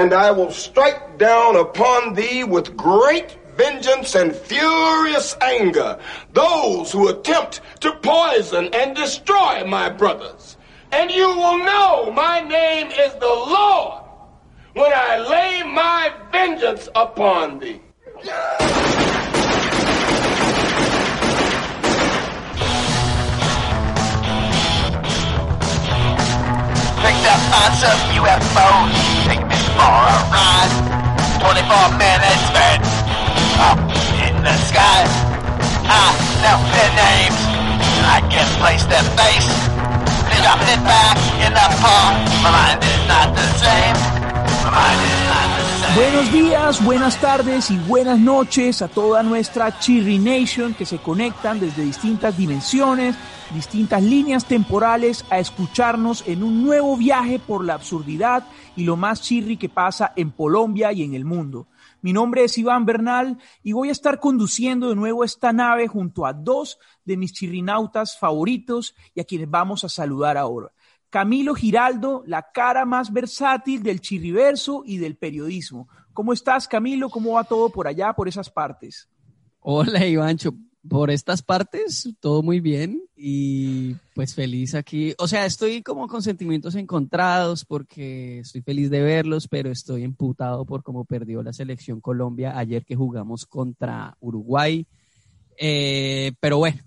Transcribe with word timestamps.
and 0.00 0.14
I 0.14 0.30
will 0.30 0.50
strike 0.50 1.18
down 1.18 1.56
upon 1.56 2.14
thee 2.14 2.42
with 2.42 2.74
great 2.74 3.36
vengeance 3.54 4.14
and 4.14 4.34
furious 4.34 5.36
anger 5.42 5.98
those 6.32 6.90
who 6.90 7.08
attempt 7.08 7.60
to 7.80 7.92
poison 7.96 8.70
and 8.72 8.96
destroy 8.96 9.62
my 9.66 9.90
brothers. 9.90 10.56
And 10.90 11.10
you 11.10 11.28
will 11.28 11.58
know 11.58 12.10
my 12.12 12.40
name 12.40 12.86
is 12.86 13.12
the 13.14 13.26
Lord 13.26 14.02
when 14.72 14.90
I 14.90 15.18
lay 15.18 15.70
my 15.70 16.10
vengeance 16.32 16.88
upon 16.94 17.58
thee. 17.58 17.82
Picked 27.02 27.26
up 27.34 27.42
on 27.60 27.70
UFOs. 28.16 29.39
For 29.80 29.88
a 29.88 30.20
ride. 30.28 30.72
24 31.40 31.96
minutes 31.96 32.42
spent 32.52 32.84
up 33.64 33.80
in 34.20 34.36
the 34.44 34.52
sky. 34.68 35.08
I 35.88 36.12
know 36.44 36.60
their 36.76 36.92
names. 37.00 37.40
I 38.04 38.20
can 38.28 38.44
place 38.60 38.84
their 38.84 39.06
face. 39.16 39.48
They 40.28 40.36
dropped 40.44 40.68
it 40.68 40.84
back 40.84 41.16
in 41.40 41.54
the 41.56 41.68
park. 41.80 42.12
My 42.44 42.50
mind 42.52 42.84
is 42.84 43.08
not 43.08 43.34
the 43.34 43.48
same. 43.56 44.19
Buenos 45.96 46.32
días, 46.32 46.84
buenas 46.84 47.20
tardes 47.20 47.70
y 47.70 47.78
buenas 47.78 48.18
noches 48.18 48.80
a 48.80 48.88
toda 48.88 49.22
nuestra 49.22 49.78
Chirri 49.78 50.18
Nation 50.18 50.74
que 50.74 50.86
se 50.86 50.98
conectan 50.98 51.58
desde 51.58 51.82
distintas 51.82 52.36
dimensiones, 52.36 53.16
distintas 53.52 54.02
líneas 54.02 54.44
temporales 54.44 55.24
a 55.30 55.38
escucharnos 55.38 56.22
en 56.28 56.42
un 56.42 56.62
nuevo 56.62 56.96
viaje 56.96 57.38
por 57.38 57.64
la 57.64 57.74
absurdidad 57.74 58.46
y 58.76 58.84
lo 58.84 58.96
más 58.96 59.22
chirri 59.22 59.56
que 59.56 59.68
pasa 59.68 60.12
en 60.14 60.30
Colombia 60.30 60.92
y 60.92 61.02
en 61.02 61.14
el 61.14 61.24
mundo. 61.24 61.66
Mi 62.02 62.12
nombre 62.12 62.44
es 62.44 62.56
Iván 62.56 62.86
Bernal 62.86 63.38
y 63.62 63.72
voy 63.72 63.88
a 63.88 63.92
estar 63.92 64.20
conduciendo 64.20 64.90
de 64.90 64.96
nuevo 64.96 65.24
esta 65.24 65.52
nave 65.52 65.88
junto 65.88 66.24
a 66.24 66.32
dos 66.32 66.78
de 67.04 67.16
mis 67.16 67.32
chirrinautas 67.32 68.16
favoritos 68.18 68.94
y 69.14 69.20
a 69.20 69.24
quienes 69.24 69.50
vamos 69.50 69.84
a 69.84 69.88
saludar 69.88 70.36
ahora. 70.36 70.70
Camilo 71.10 71.56
Giraldo, 71.56 72.22
la 72.26 72.52
cara 72.52 72.84
más 72.84 73.12
versátil 73.12 73.82
del 73.82 74.00
chirriverso 74.00 74.84
y 74.86 74.98
del 74.98 75.16
periodismo. 75.16 75.88
¿Cómo 76.12 76.32
estás, 76.32 76.68
Camilo? 76.68 77.10
¿Cómo 77.10 77.32
va 77.32 77.44
todo 77.44 77.68
por 77.70 77.88
allá, 77.88 78.12
por 78.12 78.28
esas 78.28 78.48
partes? 78.48 79.08
Hola, 79.58 80.06
Ivancho. 80.06 80.54
Por 80.88 81.10
estas 81.10 81.42
partes, 81.42 82.08
todo 82.20 82.42
muy 82.42 82.60
bien 82.60 83.02
y 83.14 83.96
pues 84.14 84.34
feliz 84.34 84.74
aquí. 84.74 85.12
O 85.18 85.28
sea, 85.28 85.44
estoy 85.44 85.82
como 85.82 86.08
con 86.08 86.22
sentimientos 86.22 86.74
encontrados 86.74 87.66
porque 87.66 88.38
estoy 88.38 88.62
feliz 88.62 88.88
de 88.88 89.02
verlos, 89.02 89.46
pero 89.46 89.70
estoy 89.70 90.04
emputado 90.04 90.64
por 90.64 90.82
cómo 90.82 91.04
perdió 91.04 91.42
la 91.42 91.52
selección 91.52 92.00
Colombia 92.00 92.56
ayer 92.56 92.86
que 92.86 92.96
jugamos 92.96 93.44
contra 93.44 94.16
Uruguay. 94.20 94.86
Eh, 95.58 96.32
pero 96.40 96.56
bueno, 96.56 96.80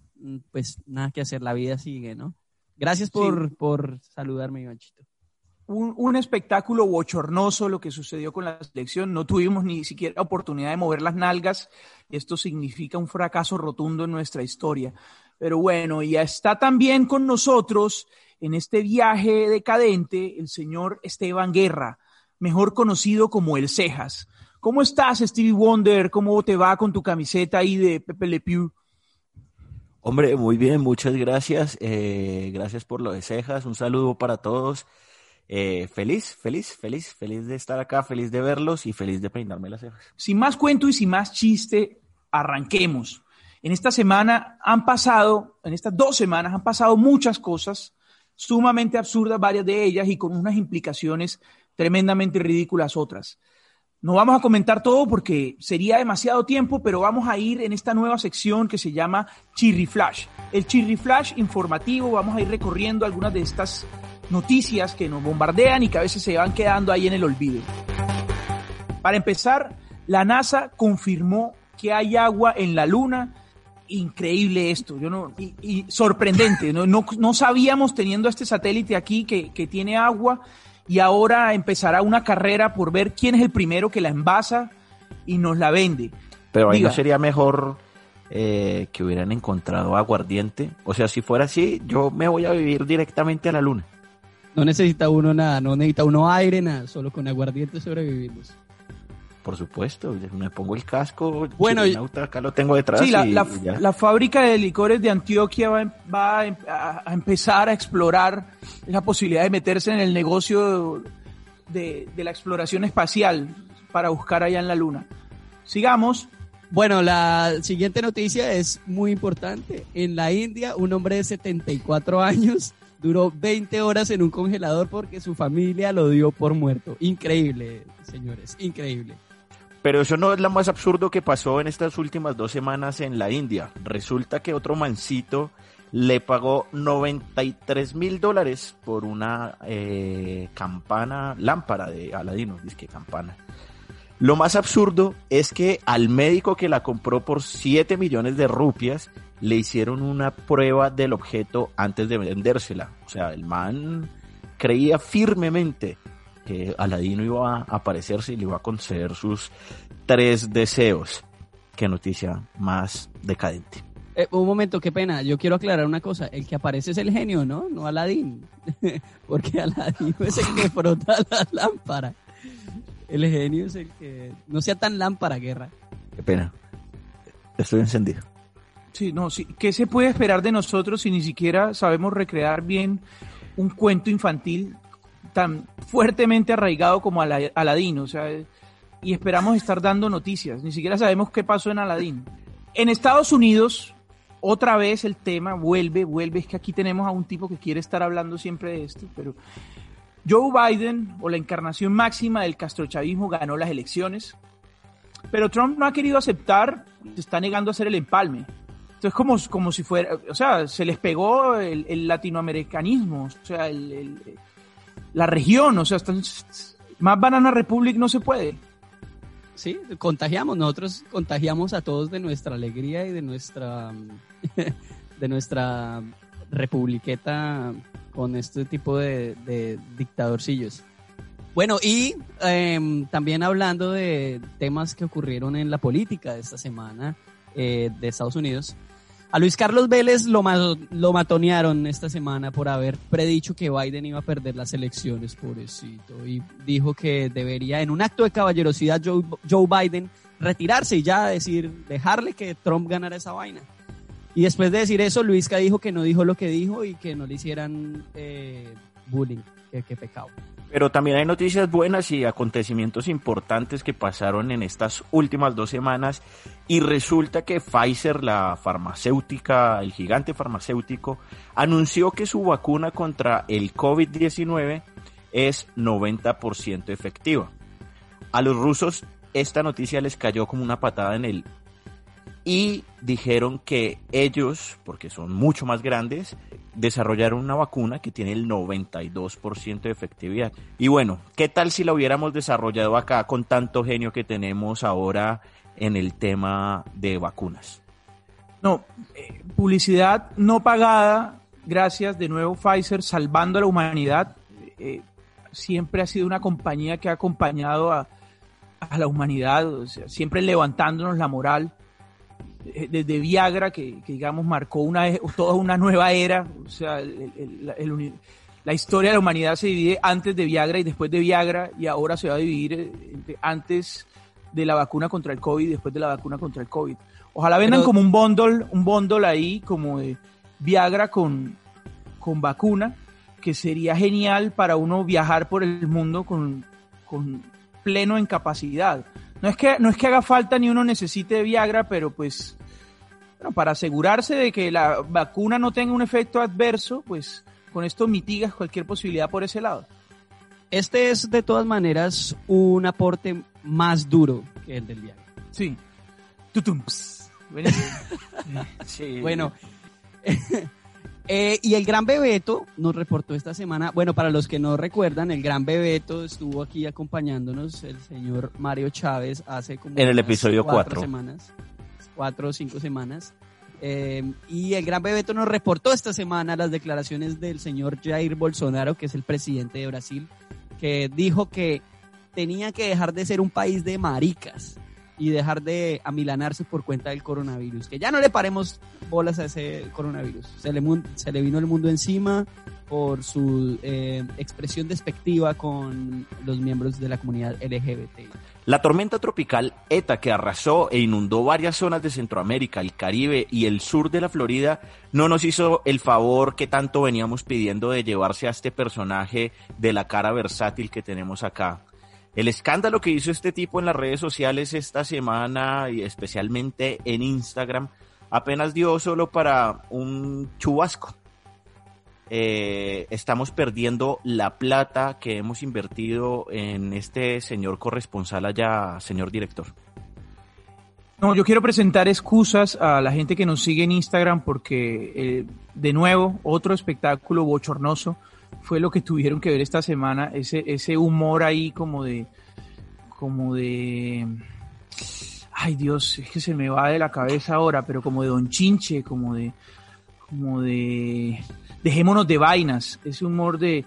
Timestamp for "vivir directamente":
92.51-93.49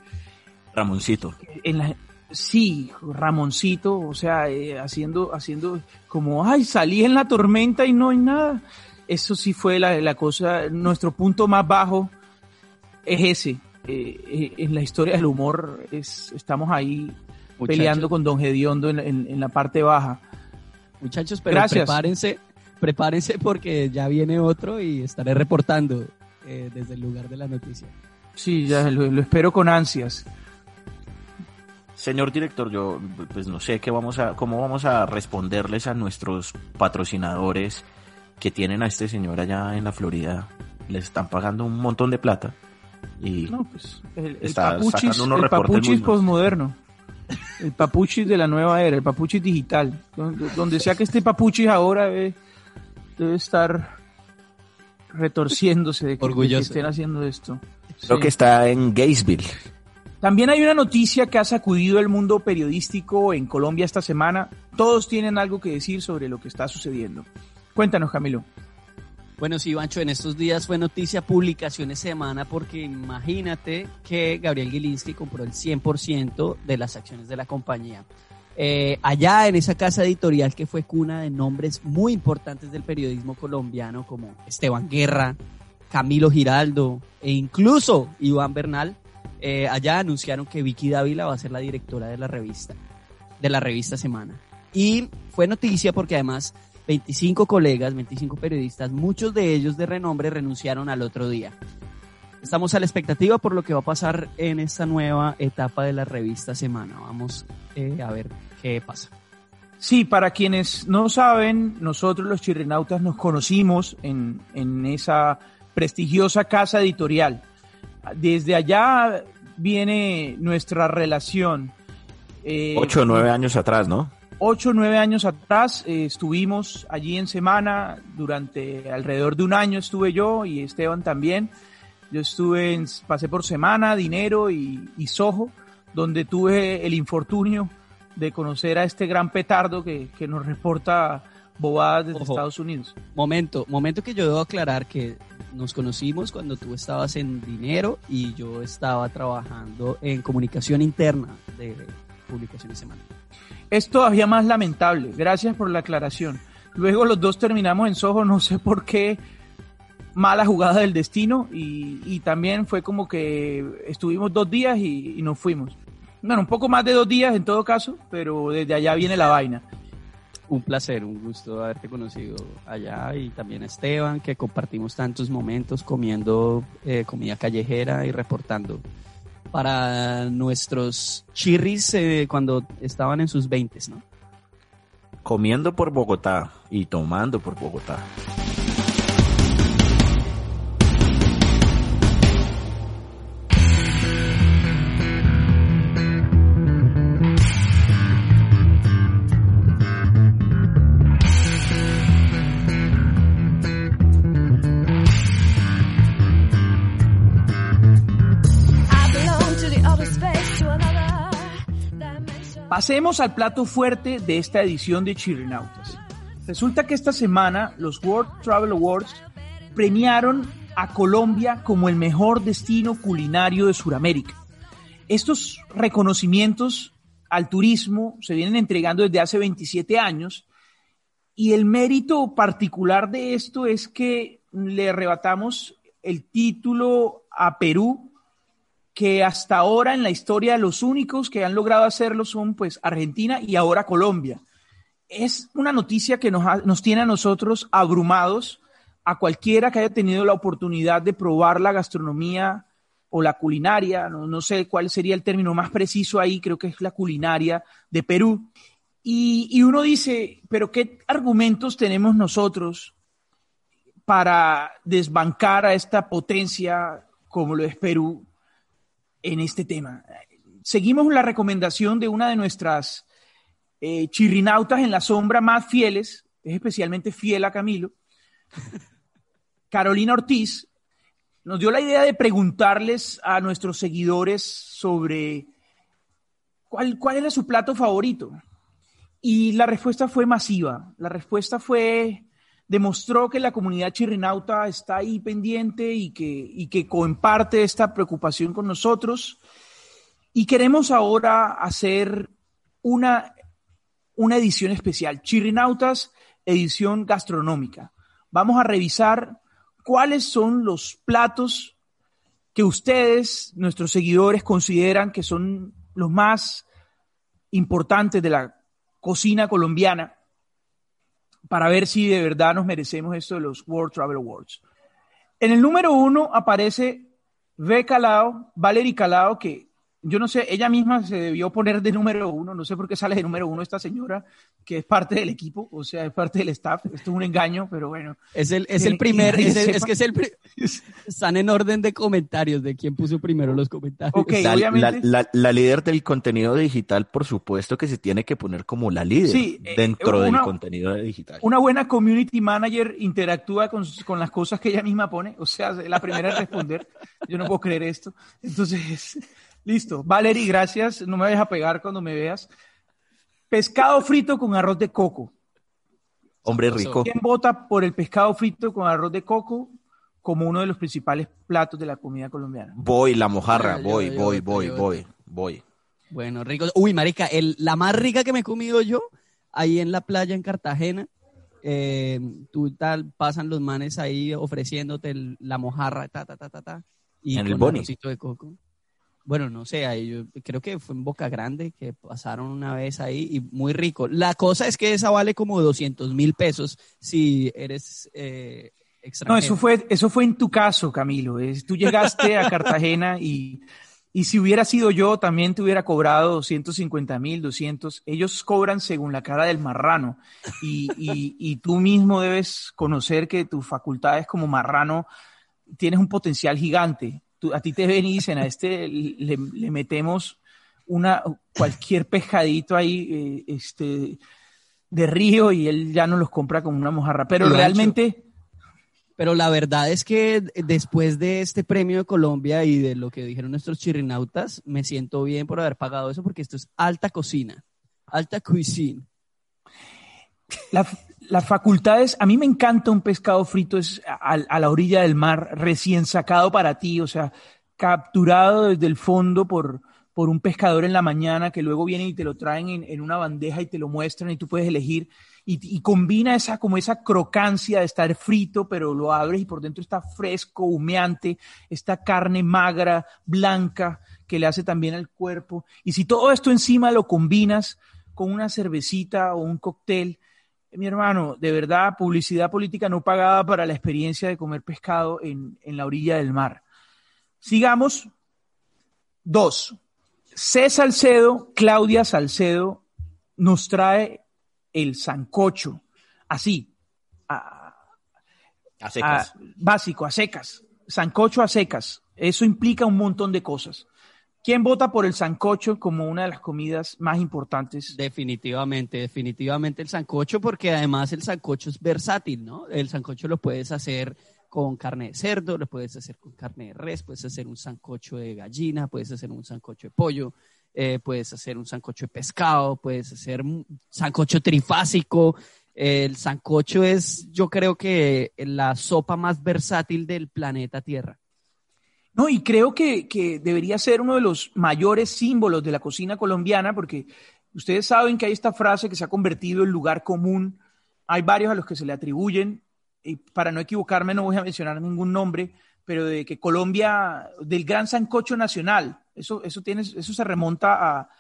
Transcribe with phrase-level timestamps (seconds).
[0.74, 1.34] Ramoncito.
[1.64, 1.96] En la,
[2.30, 8.10] sí, Ramoncito, o sea, eh, haciendo, haciendo como, ay, salí en la tormenta y no
[8.10, 8.62] hay nada.
[9.08, 12.10] Eso sí fue la, la cosa, nuestro punto más bajo
[13.06, 13.56] es ese,
[13.86, 17.10] eh, eh, en la historia del humor es, estamos ahí
[17.64, 20.20] peleando con Don Gediondo en, la parte baja.
[21.00, 22.38] Muchachos, pero prepárense,
[22.80, 26.04] prepárense porque ya viene otro y estaré reportando
[26.46, 27.86] eh, desde el lugar de la noticia.
[28.34, 30.26] Sí, ya lo, espero con ansias.
[31.94, 33.00] Señor director, yo
[33.32, 37.84] pues no sé qué vamos a, cómo vamos a responderles a nuestros patrocinadores
[38.38, 40.48] que tienen a este señor allá en la Florida.
[40.88, 42.52] Les están pagando un montón de plata
[43.22, 45.88] Y No, pues el, el Está papuchis, sacando unos el papuchis.
[47.60, 50.00] El de la nueva era, el papuchis digital.
[50.16, 52.34] Donde, donde sea que esté papuchis ahora debe,
[53.18, 53.96] debe estar
[55.12, 56.62] retorciéndose de que, de que Orgulloso.
[56.62, 57.58] estén haciendo esto.
[58.04, 58.22] creo Sí.
[58.22, 59.44] que está en Gainesville.
[60.20, 64.48] También hay una noticia que ha sacudido el mundo periodístico en Colombia esta semana.
[64.76, 67.24] Todos tienen algo que decir sobre lo que está sucediendo.
[67.74, 68.42] Cuéntanos, Camilo.
[69.38, 75.12] Bueno, sí, Bancho, en estos días fue noticia publicaciones semana porque imagínate que Gabriel Gilinski
[75.12, 78.06] compró el 100% de las acciones de la compañía.
[78.56, 83.34] Eh, allá en esa casa editorial que fue cuna de nombres muy importantes del periodismo
[83.34, 85.36] colombiano como Esteban Guerra,
[85.90, 88.96] Camilo Giraldo e incluso Iván Bernal,
[89.42, 92.74] eh, allá anunciaron que Vicky Dávila va a ser la directora de la revista,
[93.42, 94.40] de la revista Semana.
[94.72, 96.54] Y fue noticia porque además
[96.86, 101.52] 25 colegas, 25 periodistas, muchos de ellos de renombre renunciaron al otro día.
[102.42, 105.92] Estamos a la expectativa por lo que va a pasar en esta nueva etapa de
[105.92, 106.96] la revista Semana.
[107.00, 108.28] Vamos eh, a ver
[108.62, 109.10] qué pasa.
[109.78, 115.38] Sí, para quienes no saben, nosotros los chirrenautas nos conocimos en, en esa
[115.74, 117.42] prestigiosa casa editorial.
[118.14, 119.24] Desde allá
[119.56, 121.72] viene nuestra relación.
[122.44, 124.10] Eh, Ocho o nueve años atrás, ¿no?
[124.38, 129.78] Ocho o nueve años atrás eh, estuvimos allí en semana, durante alrededor de un año
[129.78, 131.50] estuve yo y Esteban también.
[132.10, 135.50] Yo estuve, en, pasé por semana, dinero y, y Soho,
[135.92, 137.68] donde tuve el infortunio
[138.14, 141.24] de conocer a este gran petardo que, que nos reporta
[141.58, 142.32] bobadas desde Ojo.
[142.32, 142.94] Estados Unidos.
[143.14, 145.16] Momento, momento que yo debo aclarar que
[145.54, 151.28] nos conocimos cuando tú estabas en dinero y yo estaba trabajando en comunicación interna
[151.58, 151.74] de
[152.26, 153.00] publicaciones Semana.
[153.70, 155.12] Es todavía más lamentable.
[155.16, 156.38] Gracias por la aclaración.
[156.74, 159.18] Luego los dos terminamos en Soho, no sé por qué.
[160.14, 165.22] Mala jugada del destino y, y también fue como que estuvimos dos días y, y
[165.22, 165.76] nos fuimos.
[166.22, 169.28] Bueno, un poco más de dos días en todo caso, pero desde allá viene la
[169.28, 169.62] vaina.
[170.48, 175.82] Un placer, un gusto haberte conocido allá y también a Esteban, que compartimos tantos momentos
[175.82, 178.80] comiendo eh, comida callejera y reportando
[179.46, 184.02] para nuestros chirris eh, cuando estaban en sus 20, ¿no?
[185.22, 187.98] Comiendo por Bogotá y tomando por Bogotá.
[212.76, 215.98] Pasemos al plato fuerte de esta edición de Chirrinautas.
[216.46, 219.14] Resulta que esta semana los World Travel Awards
[219.74, 224.34] premiaron a Colombia como el mejor destino culinario de Sudamérica.
[225.08, 226.92] Estos reconocimientos
[227.30, 230.46] al turismo se vienen entregando desde hace 27 años
[231.34, 238.05] y el mérito particular de esto es que le arrebatamos el título a Perú
[238.96, 243.40] que hasta ahora en la historia los únicos que han logrado hacerlo son pues Argentina
[243.46, 244.40] y ahora Colombia.
[245.06, 248.58] Es una noticia que nos, ha- nos tiene a nosotros abrumados,
[249.04, 252.64] a cualquiera que haya tenido la oportunidad de probar la gastronomía
[253.10, 256.68] o la culinaria, no, no sé cuál sería el término más preciso ahí, creo que
[256.68, 258.50] es la culinaria de Perú.
[259.02, 262.94] Y, y uno dice, pero ¿qué argumentos tenemos nosotros
[264.06, 268.24] para desbancar a esta potencia como lo es Perú
[269.26, 270.04] en este tema.
[270.62, 273.06] Seguimos la recomendación de una de nuestras
[273.80, 277.92] eh, chirrinautas en la sombra más fieles, es especialmente fiel a Camilo,
[279.68, 280.68] Carolina Ortiz,
[281.42, 285.46] nos dio la idea de preguntarles a nuestros seguidores sobre
[286.68, 288.30] cuál, cuál era su plato favorito.
[289.20, 290.94] Y la respuesta fue masiva.
[290.98, 292.25] La respuesta fue,
[292.68, 298.52] demostró que la comunidad chirrinauta está ahí pendiente y que, y que comparte esta preocupación
[298.52, 299.40] con nosotros.
[300.32, 302.30] Y queremos ahora hacer
[302.82, 303.34] una,
[304.16, 306.12] una edición especial, Chirrinautas,
[306.44, 307.92] edición gastronómica.
[308.30, 309.40] Vamos a revisar
[309.84, 311.76] cuáles son los platos
[312.52, 316.66] que ustedes, nuestros seguidores, consideran que son los más
[317.50, 318.60] importantes de la
[319.00, 320.15] cocina colombiana
[321.48, 324.62] para ver si de verdad nos merecemos esto de los World Travel Awards.
[325.38, 327.06] En el número uno aparece
[327.58, 327.84] V.
[327.84, 329.65] Calao, Valerie Calao, que
[330.08, 332.94] yo no sé, ella misma se debió poner de número uno, no sé por qué
[332.96, 334.24] sale de número uno esta señora,
[334.64, 336.84] que es parte del equipo, o sea, es parte del staff.
[336.86, 338.16] Esto es un engaño, pero bueno.
[338.34, 339.86] Es el, es el primer, que nadie es, el- es sepa.
[339.86, 340.12] que es el,
[341.06, 344.12] están en orden de comentarios de quién puso primero los comentarios.
[344.14, 345.00] Ok, La, obviamente.
[345.02, 348.90] la- la- la líder del contenido digital, por supuesto que se tiene que poner como
[348.90, 351.38] la líder Sí, eh, dentro del contenido digital.
[351.42, 355.72] Una buena community manager interactúa con, con las cosas que ella misma pone, o sea,
[355.72, 356.88] la primera en responder.
[357.28, 358.14] Yo no puedo creer esto.
[358.42, 359.18] Entonces,
[359.66, 360.02] listo.
[360.02, 361.02] Valerie, gracias.
[361.06, 362.48] No me vayas a pegar cuando me veas.
[363.48, 365.32] Pescado frito con arroz de coco.
[366.42, 367.02] Hombre rico.
[367.02, 369.68] ¿Quién vota por el pescado frito con arroz de coco
[370.22, 372.72] como uno de los principales platos de la comida colombiana?
[372.76, 375.62] Voy, la mojarra, Ah, yo- voy, yo voy, voy, yo voy, voy.
[376.10, 376.66] Bueno, rico.
[376.76, 379.02] Uy, marica, el, la más rica que me he comido yo,
[379.52, 381.08] ahí en la playa en Cartagena,
[381.64, 382.20] eh,
[382.52, 386.84] tú tal, pasan los manes ahí ofreciéndote el- la mojarra, ta, ta, ta, ta, ta.
[387.22, 387.82] Y En el Boni.
[387.84, 388.54] de coco.
[389.26, 393.00] Bueno, no sé, ahí yo creo que fue en Boca Grande que pasaron una vez
[393.00, 394.06] ahí y muy rico.
[394.06, 398.70] La cosa es que esa vale como 200 mil pesos si eres eh,
[399.02, 399.34] extranjero.
[399.34, 401.40] No, eso fue, eso fue en tu caso, Camilo.
[401.40, 403.60] Es- tú llegaste a Cartagena y,
[404.12, 408.04] y si hubiera sido yo, también te hubiera cobrado 250 mil, 200.
[408.06, 410.18] Ellos cobran según la cara del marrano.
[410.62, 415.04] Y, y, y tú mismo debes conocer que tus facultades como marrano
[415.76, 417.22] tienes un potencial gigante.
[417.48, 420.38] Tú- a ti te ven y dicen, a este le, le metemos
[420.86, 421.22] una,
[421.56, 424.18] cualquier pescadito ahí, eh, este,
[424.90, 427.26] de río y él ya no los compra como una mojarra.
[427.28, 428.22] Pero Lo realmente...
[429.16, 433.24] Pero la verdad es que después de este premio de Colombia y de lo que
[433.24, 437.64] dijeron nuestros chirinautas, me siento bien por haber pagado eso porque esto es alta cocina,
[438.06, 439.06] alta cuisine.
[440.70, 440.86] La-
[441.28, 445.50] las facultades, a mí me encanta un pescado frito es a, la orilla del mar,
[445.52, 447.32] recién sacado para ti, o sea,
[447.76, 449.80] capturado desde el fondo por,
[450.12, 453.00] por un pescador en la mañana que luego vienen y te lo traen en, en
[453.00, 455.08] una bandeja y te lo muestran y tú puedes elegir
[455.44, 459.60] y, y combina esa como esa crocancia de estar frito, pero lo abres y por
[459.60, 461.38] dentro está fresco, humeante,
[461.70, 465.64] esta carne magra, blanca, que le hace también al cuerpo.
[465.84, 467.78] Y si todo esto encima lo combinas
[468.14, 470.18] con una cervecita o un cóctel,
[470.76, 475.58] mi hermano, de verdad, publicidad política no pagada para la experiencia de comer pescado en,
[475.62, 476.62] en la orilla del mar.
[477.38, 478.08] Sigamos.
[479.24, 479.74] Dos.
[480.34, 480.68] C.
[480.70, 482.82] Salcedo, Claudia Salcedo,
[483.36, 484.20] nos trae
[484.72, 485.80] el sancocho.
[486.28, 486.72] Así.
[487.28, 487.74] a-
[488.80, 489.30] A secas.
[489.34, 490.62] a- básico, a secas.
[490.86, 492.02] Sancocho a secas.
[492.14, 493.86] Eso implica un montón de cosas.
[494.46, 497.96] ¿Quién vota por el sancocho como una de las comidas más importantes?
[497.96, 502.68] Definitivamente, definitivamente el sancocho, porque además el sancocho es versátil, ¿no?
[502.68, 504.16] El sancocho lo puedes hacer
[504.48, 508.18] con carne de cerdo, lo puedes hacer con carne de res, puedes hacer un sancocho
[508.18, 510.32] de gallina, puedes hacer un sancocho de pollo,
[510.72, 515.34] eh, puedes hacer un sancocho de pescado, puedes hacer un sancocho trifásico.
[515.74, 521.18] El sancocho es, yo creo que la sopa más versátil del planeta Tierra.
[522.16, 526.16] No, y creo que, que debería ser uno de los mayores símbolos de la cocina
[526.16, 527.06] colombiana, porque
[527.52, 530.58] ustedes saben que hay esta frase que se ha convertido en lugar común.
[531.06, 532.62] Hay varios a los que se le atribuyen,
[533.02, 535.52] y para no equivocarme no voy a mencionar ningún nombre,
[535.84, 541.10] pero de que Colombia, del gran sancocho nacional, eso, eso, tiene, eso se remonta a,